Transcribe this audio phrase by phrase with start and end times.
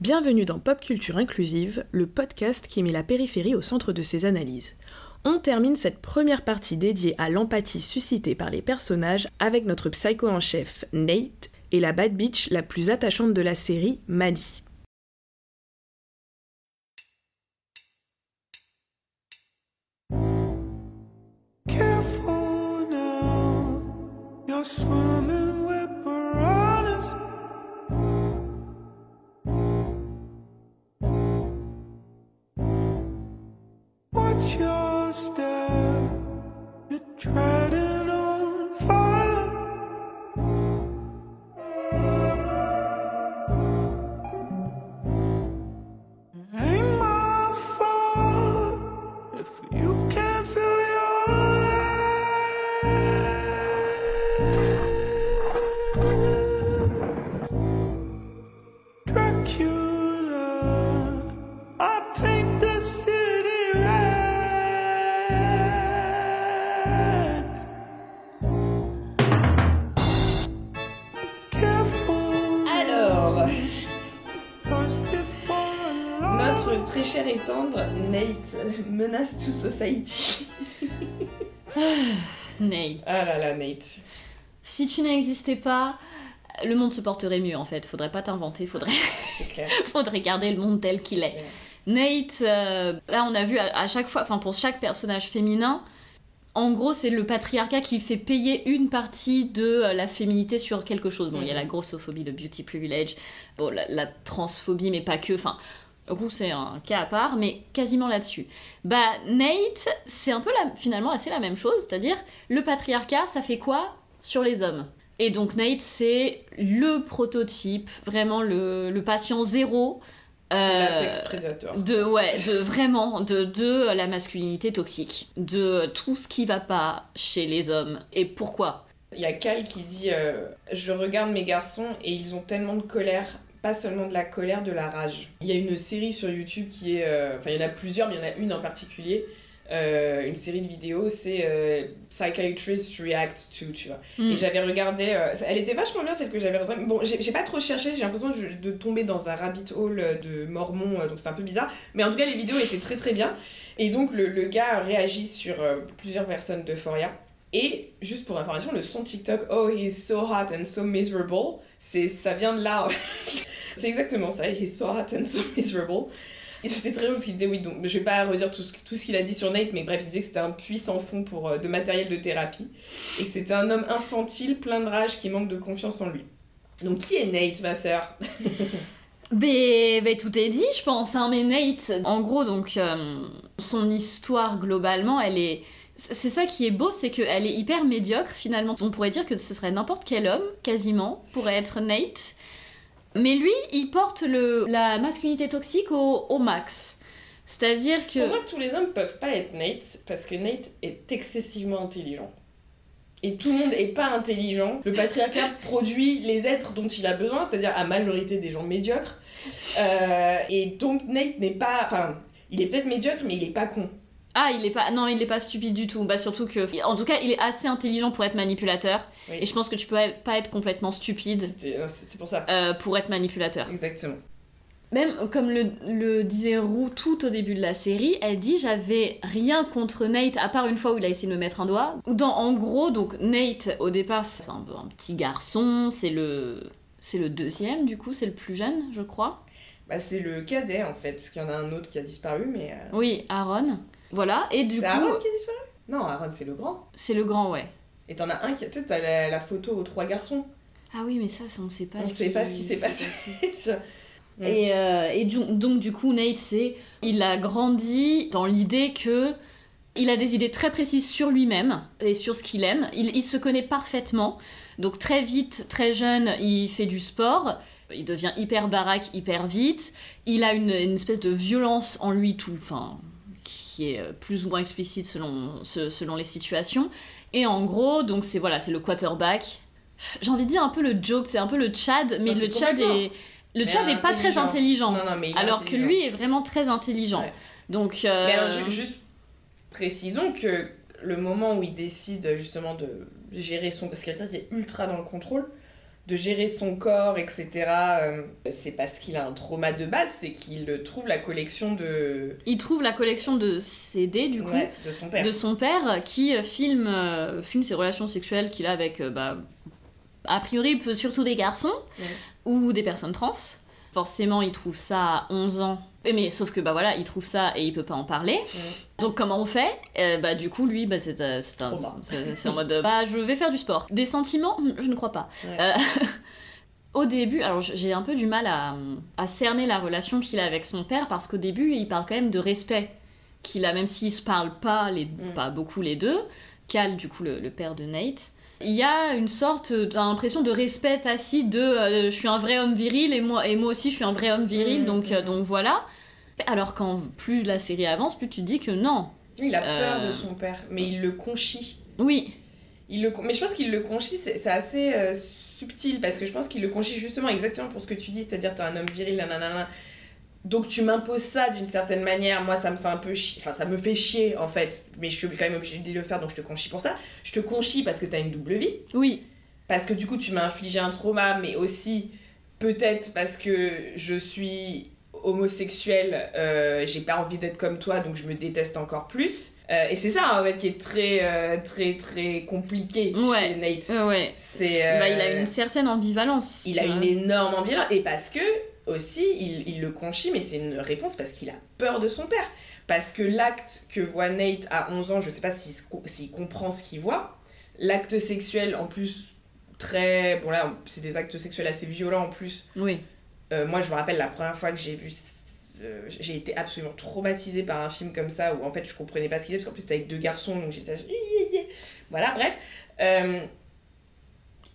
[0.00, 4.24] Bienvenue dans Pop Culture Inclusive, le podcast qui met la périphérie au centre de ses
[4.24, 4.74] analyses.
[5.24, 10.28] On termine cette première partie dédiée à l'empathie suscitée par les personnages avec notre psycho
[10.28, 14.63] en chef, Nate, et la bad bitch la plus attachante de la série, Maddie.
[35.38, 36.14] Your
[36.90, 37.63] step, you're
[77.46, 78.56] Nate
[78.90, 80.46] menace to society.
[82.60, 83.02] Nate.
[83.06, 83.98] Ah là là, Nate.
[84.62, 85.98] Si tu n'existais pas,
[86.64, 87.84] le monde se porterait mieux en fait.
[87.84, 88.92] Faudrait pas t'inventer, faudrait,
[89.50, 89.68] clair.
[89.84, 91.44] faudrait garder le monde tel qu'il est.
[91.86, 95.82] Nate, euh, là on a vu à, à chaque fois, enfin pour chaque personnage féminin,
[96.54, 100.82] en gros c'est le patriarcat qui fait payer une partie de euh, la féminité sur
[100.84, 101.30] quelque chose.
[101.30, 103.16] Bon, il y a la grossophobie, le beauty privilege,
[103.58, 105.58] bon, la, la transphobie, mais pas que, enfin.
[106.08, 108.46] Roux, c'est un cas à part, mais quasiment là-dessus.
[108.84, 112.16] Bah, Nate, c'est un peu la, finalement assez la même chose, c'est-à-dire
[112.48, 114.86] le patriarcat, ça fait quoi sur les hommes?
[115.18, 120.00] Et donc Nate, c'est le prototype, vraiment le, le patient zéro
[120.52, 121.10] euh,
[121.76, 127.04] de ouais de vraiment de, de la masculinité toxique de tout ce qui va pas
[127.16, 127.98] chez les hommes.
[128.12, 128.86] Et pourquoi?
[129.14, 132.74] Il y a Cal qui dit euh, Je regarde mes garçons et ils ont tellement
[132.74, 133.26] de colère,
[133.64, 135.30] pas seulement de la colère, de la rage.
[135.40, 137.04] Il y a une série sur YouTube qui est.
[137.06, 139.24] euh, Enfin, il y en a plusieurs, mais il y en a une en particulier.
[139.70, 143.98] euh, une série de vidéos, c'est euh, Psychiatrist React to, tu vois.
[144.18, 144.30] Mm.
[144.32, 145.06] Et j'avais regardé.
[145.08, 146.84] euh, elle était vachement bien, celle que j'avais retrouvée.
[146.84, 150.44] Bon, j'ai pas trop cherché, j'ai l'impression de, de tomber dans un rabbit hole de
[150.44, 151.72] mormons, donc c'était un peu bizarre.
[151.94, 153.34] Mais en tout cas, les vidéos étaient très très bien.
[153.78, 155.56] Et donc, le, le gars réagit sur
[155.96, 157.10] plusieurs personnes d'Euphoria.
[157.54, 162.08] Et juste pour information, le son TikTok Oh, he's so hot and so miserable, c'est
[162.08, 162.88] ça vient de là.
[163.76, 166.06] c'est exactement ça, he's so hot and so miserable.
[166.64, 168.72] Et c'était très drôle parce qu'il disait, oui, donc je vais pas redire tout ce,
[168.84, 170.78] tout ce qu'il a dit sur Nate, mais bref, il disait que c'était un puits
[170.78, 172.68] sans fond pour, euh, de matériel de thérapie.
[173.20, 176.24] Et que c'était un homme infantile, plein de rage, qui manque de confiance en lui.
[176.82, 178.18] Donc qui est Nate, ma sœur?
[179.30, 181.16] Ben, ben, tout est dit, je pense.
[181.16, 183.26] Hein, mais Nate, en gros, donc, euh,
[183.58, 185.62] son histoire globalement, elle est.
[185.96, 188.74] C'est ça qui est beau, c'est qu'elle est hyper médiocre finalement.
[188.80, 192.34] On pourrait dire que ce serait n'importe quel homme, quasiment, pourrait être Nate.
[193.14, 196.98] Mais lui, il porte le, la masculinité toxique au, au max.
[197.46, 198.20] C'est-à-dire que.
[198.20, 202.32] Pour moi, tous les hommes peuvent pas être Nate, parce que Nate est excessivement intelligent.
[203.22, 204.80] Et tout le monde est pas intelligent.
[204.84, 209.20] Le patriarcat produit les êtres dont il a besoin, c'est-à-dire à majorité des gens médiocres.
[209.78, 211.82] Euh, et donc Nate n'est pas...
[211.86, 213.88] Enfin, il est peut-être médiocre, mais il est pas con.
[214.34, 214.90] Ah, il est pas.
[214.90, 216.02] Non, il est pas stupide du tout.
[216.04, 216.84] Bah, surtout que.
[216.84, 219.06] En tout cas, il est assez intelligent pour être manipulateur.
[219.30, 219.36] Oui.
[219.40, 222.44] Et je pense que tu peux pas être complètement stupide euh, C'est c'est pour ça.
[222.48, 223.68] euh, pour être manipulateur.
[223.70, 224.16] Exactement.
[224.92, 229.18] Même comme le, le disait Roux tout au début de la série, elle dit j'avais
[229.24, 231.66] rien contre Nate à part une fois où il a essayé de me mettre un
[231.66, 231.96] doigt.
[232.06, 237.18] Dans, en gros, donc Nate au départ c'est un, un petit garçon, c'est le c'est
[237.18, 239.44] le deuxième du coup, c'est le plus jeune je crois.
[239.88, 242.02] Bah, c'est le cadet en fait, parce qu'il y en a un autre qui a
[242.02, 242.70] disparu, mais.
[242.72, 243.78] euh, Oui, Aaron.
[244.14, 245.58] Voilà et du C'est coup Aaron qui a disparu
[245.88, 246.88] Non, Aaron c'est le grand.
[246.94, 247.66] c'est le grand ouais.
[248.08, 248.64] Et t'en as un qui.
[248.66, 250.44] Tu sais, t'as la, la photo aux trois garçons.
[250.94, 251.98] Ah oui mais ça, ça on sait pas.
[252.00, 253.06] On ce sait pas ce qui s'est passé.
[254.36, 254.44] Mm.
[254.46, 259.32] Et, euh, et du- donc du coup Nate c'est il a grandi dans l'idée que
[259.94, 262.88] il a des idées très précises sur lui-même et sur ce qu'il aime.
[262.94, 264.38] Il, il se connaît parfaitement.
[264.80, 267.60] Donc très vite, très jeune, il fait du sport.
[267.94, 269.92] Il devient hyper baraque hyper vite.
[270.26, 272.98] Il a une, une espèce de violence en lui tout, enfin
[273.74, 276.90] qui est euh, plus ou moins explicite selon, se- selon les situations.
[277.32, 279.58] Et en gros, donc c'est voilà, c'est le quarterback.
[280.22, 282.50] J'ai envie de dire un peu le joke, c'est un peu le Chad, mais le
[282.50, 283.10] Chad est
[283.56, 284.90] le Chad est pas très intelligent.
[284.92, 287.20] Non, non, mais il est Alors que lui est vraiment très intelligent.
[287.20, 287.32] Ouais.
[287.68, 288.98] Donc, euh, Mais alors, ju- juste
[289.70, 290.68] précisons que
[291.02, 292.88] le moment où il décide justement de
[293.32, 293.88] gérer son.
[293.88, 295.48] Parce que quelqu'un qui est ultra dans le contrôle,
[296.06, 297.48] de gérer son corps, etc.
[298.02, 302.36] euh, c'est parce qu'il a un trauma de base, c'est qu'il trouve la collection de,
[302.44, 305.24] Il trouve la collection de CD, du coup, Ouais, de son père.
[305.24, 309.08] de son père qui euh, filme, euh, filme ses relations sexuelles qu'il a avec, euh,
[309.08, 309.38] bah,
[310.26, 311.72] a priori, surtout des garçons
[312.44, 313.32] ou des personnes trans.
[313.94, 315.78] Forcément, il trouve ça à 11 ans.
[316.12, 318.38] Mais sauf que bah voilà, il trouve ça et il peut pas en parler.
[318.98, 319.70] Donc comment on fait?
[319.98, 321.96] Euh, Bah du coup lui, bah c'est euh, c'est un- Trauma.
[322.02, 323.86] c'est- c'est en mode euh, bah je vais faire du sport.
[323.90, 325.30] Des sentiments, Hmm, je ne crois pas.
[325.46, 325.56] Ouais.
[325.60, 325.72] Euh,
[326.94, 328.76] au début, alors j'ai un peu du mal à,
[329.16, 332.14] à cerner la relation qu'il a avec son père parce qu'au début il parle quand
[332.16, 332.90] même de respect
[333.42, 335.34] qu'il a même s'ils se parlent pas les Mm.
[335.34, 336.18] pas beaucoup les deux.
[336.68, 338.30] Cal du coup le, le père de Nate.
[338.64, 342.58] Il y a une sorte d'impression de respect tacite de euh, je suis un vrai
[342.58, 345.12] homme viril et moi, et moi aussi je suis un vrai homme viril Mm, donc,
[345.12, 345.24] euh, mm.
[345.24, 345.84] donc voilà.
[346.46, 349.08] Alors quand plus la série avance, plus tu te dis que non.
[349.40, 350.06] Il a peur Euh.
[350.06, 351.78] de son père, mais il le conchit.
[351.98, 352.34] Oui,
[352.88, 356.26] Il le, mais je pense qu'il le conchit, c'est c'est assez euh, subtil, parce que
[356.26, 358.76] je pense qu'il le conchit justement exactement pour ce que tu dis, c'est-à-dire t'es un
[358.76, 359.68] homme viril, nanana.
[360.44, 363.54] Donc tu m'imposes ça d'une certaine manière, moi ça me fait un peu chier, enfin
[363.54, 366.20] ça me fait chier en fait, mais je suis quand même obligée de le faire
[366.20, 366.94] donc je te conchis pour ça.
[367.22, 369.22] Je te conchis parce que t'as une double vie, oui,
[369.68, 372.10] parce que du coup tu m'as infligé un trauma, mais aussi
[372.58, 374.90] peut-être parce que je suis
[375.44, 379.52] homosexuelle, euh, j'ai pas envie d'être comme toi donc je me déteste encore plus.
[379.70, 383.38] Euh, et c'est ça en fait qui est très euh, très très compliqué Ouais.
[383.38, 384.06] chez Nate.
[384.06, 384.34] ouais.
[384.36, 386.64] C'est Bah, il a une certaine ambivalence.
[386.66, 388.40] il a une énorme ambivalence et parce que
[388.86, 392.26] aussi il, il le conchit mais c'est une réponse parce qu'il a peur de son
[392.26, 392.50] père.
[392.86, 396.82] Parce que l'acte que voit Nate à 11 ans je sais pas s'il comprend ce
[396.82, 397.38] qu'il voit.
[397.78, 399.36] L'acte sexuel en plus
[399.78, 402.68] très bon là c'est des actes sexuels assez violents en plus.
[402.76, 403.00] Oui.
[403.52, 405.12] Euh, moi je me rappelle la première fois que j'ai vu
[405.82, 409.28] euh, j'ai été absolument traumatisée par un film comme ça où en fait je comprenais
[409.28, 410.94] pas ce qu'il disait parce qu'en plus c'était avec deux garçons donc j'étais
[412.10, 412.56] voilà bref.
[413.00, 413.44] Euh,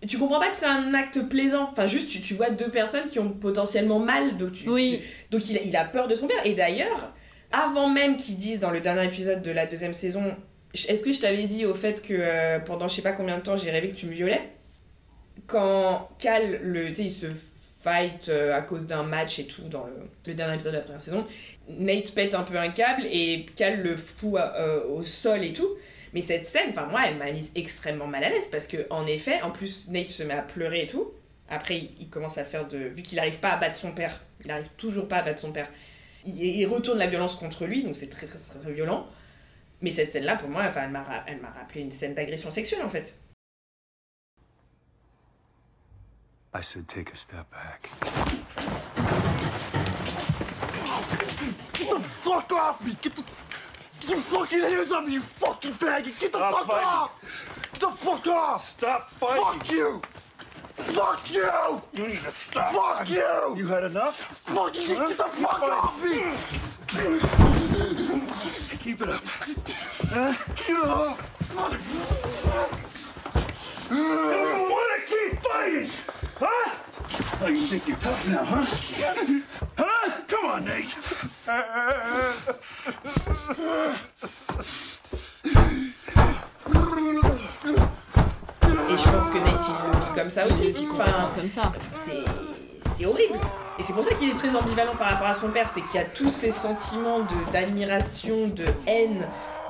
[0.08, 1.68] tu comprends pas que c'est un acte plaisant.
[1.72, 5.00] Enfin juste tu, tu vois deux personnes qui ont potentiellement mal donc, tu- Oui.
[5.30, 6.44] donc il, a- il a peur de son père.
[6.44, 7.12] Et d'ailleurs
[7.52, 10.34] avant même qu'ils disent dans le dernier épisode de la deuxième saison
[10.72, 13.42] est-ce que je t'avais dit au fait que euh, pendant je sais pas combien de
[13.42, 14.48] temps j'ai rêvé que tu me violais?
[15.46, 17.26] Quand Cal le il se
[17.82, 19.92] fight euh, à cause d'un match et tout dans le,
[20.26, 21.26] le dernier épisode de la première saison
[21.68, 25.68] Nate pète un peu un câble et Cal le fout euh, au sol et tout
[26.12, 29.06] mais cette scène enfin moi elle m'a mise extrêmement mal à l'aise parce que en
[29.06, 31.12] effet en plus Nate se met à pleurer et tout
[31.48, 34.20] après il, il commence à faire de vu qu'il arrive pas à battre son père
[34.44, 35.68] il arrive toujours pas à battre son père
[36.24, 39.06] il, il retourne la violence contre lui donc c'est très, très très violent
[39.82, 42.14] mais cette scène là pour moi enfin elle m'a ra- elle m'a rappelé une scène
[42.14, 43.18] d'agression sexuelle en fait
[46.52, 47.88] I said take a step back.
[51.78, 52.96] Get the fuck off me!
[53.00, 53.22] Get the,
[54.10, 56.20] get your fucking hands me, you fucking faggots!
[56.20, 56.86] Get the Stop fuck fighting.
[56.86, 57.10] off!
[57.72, 58.68] Get the fuck off!
[58.68, 59.44] Stop fighting!
[59.44, 60.02] Fuck you!
[60.74, 61.82] Fuck you!
[61.92, 62.72] You need to stop.
[62.72, 63.54] Fuck you!
[63.56, 64.16] You had enough?
[64.16, 64.88] Fuck you!
[64.88, 66.32] Get the fuck off me!
[68.78, 69.22] Keep it up.
[70.66, 71.26] Get off!
[73.90, 73.96] You
[74.30, 75.90] don't want to keep fighting,
[76.36, 76.89] huh?
[77.42, 78.64] Oh, you think you're tough now, huh?
[79.78, 80.10] Huh?
[80.28, 82.00] Come on, Nate.
[88.90, 91.30] et je pense que Nate il le vit comme ça Il aussi le vit enfin
[91.38, 91.72] comme ça.
[91.92, 92.24] c'est
[92.78, 93.38] c'est horrible
[93.78, 96.00] et c'est pour ça qu'il est très ambivalent par rapport à son père c'est qu'il
[96.00, 99.26] y a tous ces sentiments de d'admiration de haine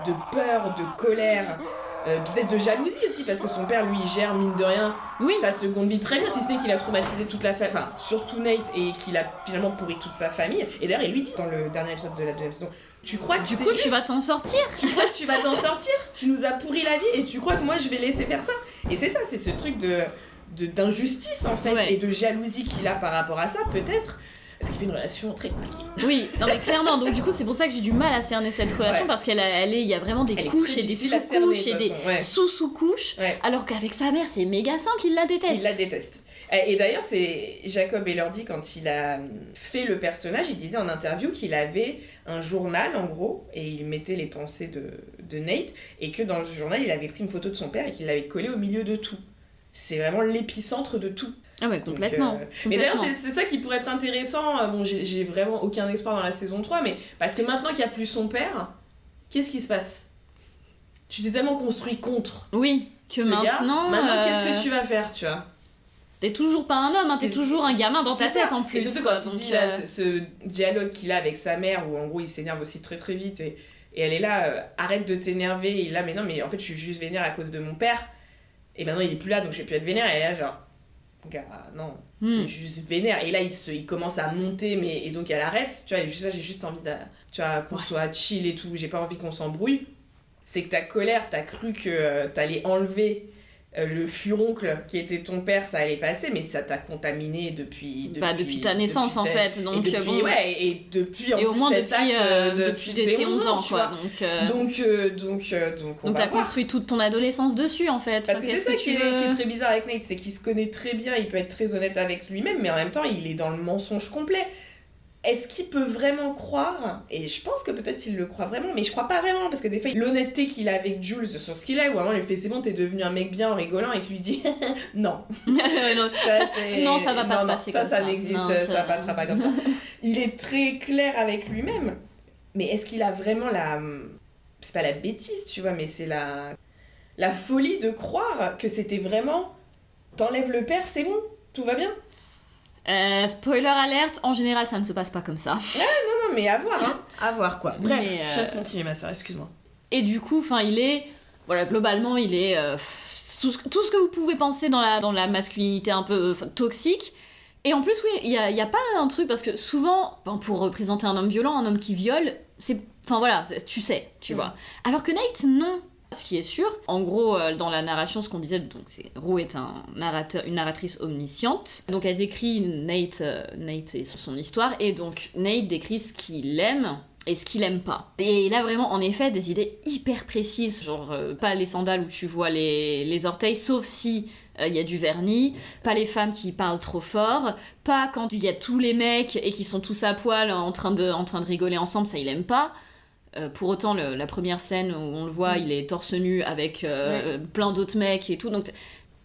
[0.06, 1.58] de peur de colère
[2.06, 5.34] euh, peut-être de jalousie aussi parce que son père lui gère mine de rien Oui.
[5.40, 7.90] sa seconde vie très bien si ce n'est qu'il a traumatisé toute la famille enfin
[7.98, 11.34] surtout Nate et qu'il a finalement pourri toute sa famille et d'ailleurs il lui dit
[11.36, 12.70] dans le dernier épisode de la deuxième saison
[13.02, 14.60] tu crois que Du coup, juste tu vas t'en sortir.
[14.78, 17.40] tu crois que tu vas t'en sortir Tu nous as pourri la vie et tu
[17.40, 18.52] crois que moi je vais laisser faire ça
[18.90, 20.04] Et c'est ça, c'est ce truc de
[20.56, 21.92] de- d'injustice en fait Ouais.
[21.92, 24.18] et de jalousie qu'il a par rapport à ça peut-être
[24.60, 25.82] parce qu'il fait une relation très compliquée.
[26.04, 26.98] Oui, non mais clairement.
[26.98, 29.06] Donc du coup, c'est pour ça que j'ai du mal à cerner cette relation Ouais.
[29.08, 31.72] parce qu'elle, elle est, il y a vraiment des Elle couches et des sous-couches et
[31.72, 32.20] de des ouais.
[32.20, 33.16] sous-sous-couches.
[33.18, 33.38] Ouais.
[33.42, 35.60] Alors qu'avec sa mère, c'est méga simple, il la déteste.
[35.60, 36.22] Il la déteste.
[36.66, 39.20] Et d'ailleurs, c'est Jacob Elordi, quand il a
[39.54, 43.86] fait le personnage, il disait en interview qu'il avait un journal, en gros, et il
[43.86, 44.90] mettait les pensées de,
[45.28, 47.86] de Nate, et que dans ce journal, il avait pris une photo de son père
[47.86, 49.16] et qu'il l'avait collé au milieu de tout.
[49.72, 51.32] C'est vraiment l'épicentre de tout.
[51.62, 52.36] Ah ouais, Donc, complètement.
[52.40, 53.18] euh, Mais d'ailleurs, complètement.
[53.20, 54.58] c'est c'est ça qui pourrait être intéressant.
[54.60, 57.78] Euh, Bon, j'ai vraiment aucun espoir dans la saison 3, mais parce que maintenant qu'il
[57.78, 58.70] n'y a plus son père,
[59.30, 60.10] qu'est-ce qui se passe?
[61.08, 62.48] Tu t'es tellement construit contre.
[62.52, 63.36] Oui, que ce gars.
[63.42, 63.90] maintenant.
[63.90, 65.44] Maintenant, euh, qu'est-ce que tu vas faire, tu vois?
[66.20, 68.76] T'es toujours pas un homme, hein, t'es toujours un gamin dans ta tête en plus.
[68.78, 71.88] Et surtout quand il dit là, euh, ce, ce dialogue qu'il a avec sa mère,
[71.88, 73.56] où en gros il s'énerve aussi très très vite, et,
[73.94, 76.42] et elle est là, euh, arrête de t'énerver, et il est là, mais non, mais
[76.42, 78.06] en fait je suis juste vénère à cause de mon père,
[78.80, 80.58] et maintenant il est plus là, donc je vais plus être vénère, et là genre,
[81.30, 81.44] Gars,
[81.76, 82.30] non, Hmm.
[82.32, 83.22] c'est juste vénère.
[83.24, 85.84] Et là, il, se, il commence à monter, mais et donc elle arrête.
[85.86, 86.90] Tu vois, et juste là, j'ai juste envie de,
[87.32, 87.82] tu vois, qu'on Ouais.
[87.82, 88.70] soit chill et tout.
[88.74, 89.86] J'ai pas envie qu'on s'embrouille.
[90.44, 93.26] C'est que ta colère, t'as cru que euh, t'allais enlever
[93.78, 98.08] euh, le furoncle qui était ton père, ça allait passer, mais ça t'a contaminé depuis,
[98.08, 98.20] depuis.
[98.20, 99.62] Bah, depuis ta naissance en ta- fait.
[99.62, 100.22] Donc, et depuis, bon.
[100.24, 103.24] ouais, et depuis en et au plus moins cet depuis, acte, euh, de- depuis tes
[103.26, 103.86] 11 ans, tu quoi.
[103.86, 103.96] vois.
[104.02, 105.54] Donc, euh, Donc, euh, donc,
[106.04, 108.26] donc, t'as construit toute ton adolescence dessus en fait.
[108.26, 110.40] Parce que c'est ça qui est, qui est très bizarre avec Nate, c'est qu'il se
[110.40, 113.30] connaît très bien, il peut être très honnête avec lui-même, mais en même temps, il
[113.30, 114.46] est dans le mensonge complet.
[115.22, 118.82] Est-ce qu'il peut vraiment croire Et je pense que peut-être il le croit vraiment, mais
[118.82, 121.66] je crois pas vraiment, parce que des fois, l'honnêteté qu'il a avec Jules sur ce
[121.66, 123.54] qu'il est, où vraiment il lui fait c'est bon, t'es devenu un mec bien en
[123.54, 124.42] rigolant, et qu'il lui dit
[124.94, 125.20] non.
[125.46, 125.58] Non,
[126.08, 128.02] Ça, c'est- Non, ça va pas non, se passer comme ça ça.
[128.02, 128.58] n'existe, ça...
[128.60, 129.50] ça- passera pas comme ça.
[130.02, 131.96] Il est très clair avec lui-même,
[132.54, 133.78] mais est-ce qu'il a vraiment la.
[134.62, 136.54] C'est pas la bêtise, tu vois, mais c'est la.
[137.18, 139.52] La folie de croire que c'était vraiment.
[140.16, 141.16] T'enlèves le père, c'est bon,
[141.52, 141.90] tout va bien.
[142.88, 145.54] Euh, spoiler alerte, en général ça ne se passe pas comme ça.
[145.54, 145.58] Non,
[146.28, 146.98] non, mais à voir, hein.
[147.20, 147.74] À voir, quoi.
[147.78, 149.48] Bref, Mais, euh, je laisse continuer, ma soeur, excuse-moi.
[149.90, 151.06] Et du coup, enfin, il est.
[151.46, 152.56] Voilà, globalement, il est.
[152.56, 152.76] euh,
[153.40, 156.34] tout, ce, tout ce que vous pouvez penser dans la, dans la masculinité un peu
[156.54, 157.12] toxique.
[157.64, 160.18] Et en plus, oui, il n'y a, y a pas un truc, parce que souvent,
[160.40, 162.80] pour représenter un homme violent, un homme qui viole, c'est.
[163.04, 164.36] Enfin voilà, tu sais, tu Mm.
[164.36, 164.54] vois.
[164.84, 165.80] Alors que Nate, non.
[166.12, 169.12] Ce qui est sûr, en gros, euh, dans la narration, ce qu'on disait, donc c'est
[169.14, 171.84] Rue est un narrateur, une narratrice omnisciente.
[171.88, 176.58] Donc elle décrit Nate, euh, Nate et son, histoire, et donc Nate décrit ce qu'il
[176.58, 176.98] aime
[177.28, 178.12] et ce qu'il aime pas.
[178.18, 182.00] Et il a vraiment, en effet, des idées hyper précises, genre euh, pas les sandales
[182.00, 186.32] où tu vois les, orteils, sauf si il y a du vernis, pas les femmes
[186.32, 189.80] qui parlent trop fort, pas quand il y a tous les mecs et qui sont
[189.80, 192.72] tous à poil en train de, en train de rigoler ensemble, ça il aime pas.
[193.36, 195.62] Euh, pour autant, le- la première scène où on le voit, Mm.
[195.62, 198.50] il est torse nu avec euh, plein d'autres mecs et tout.
[198.50, 198.72] Donc,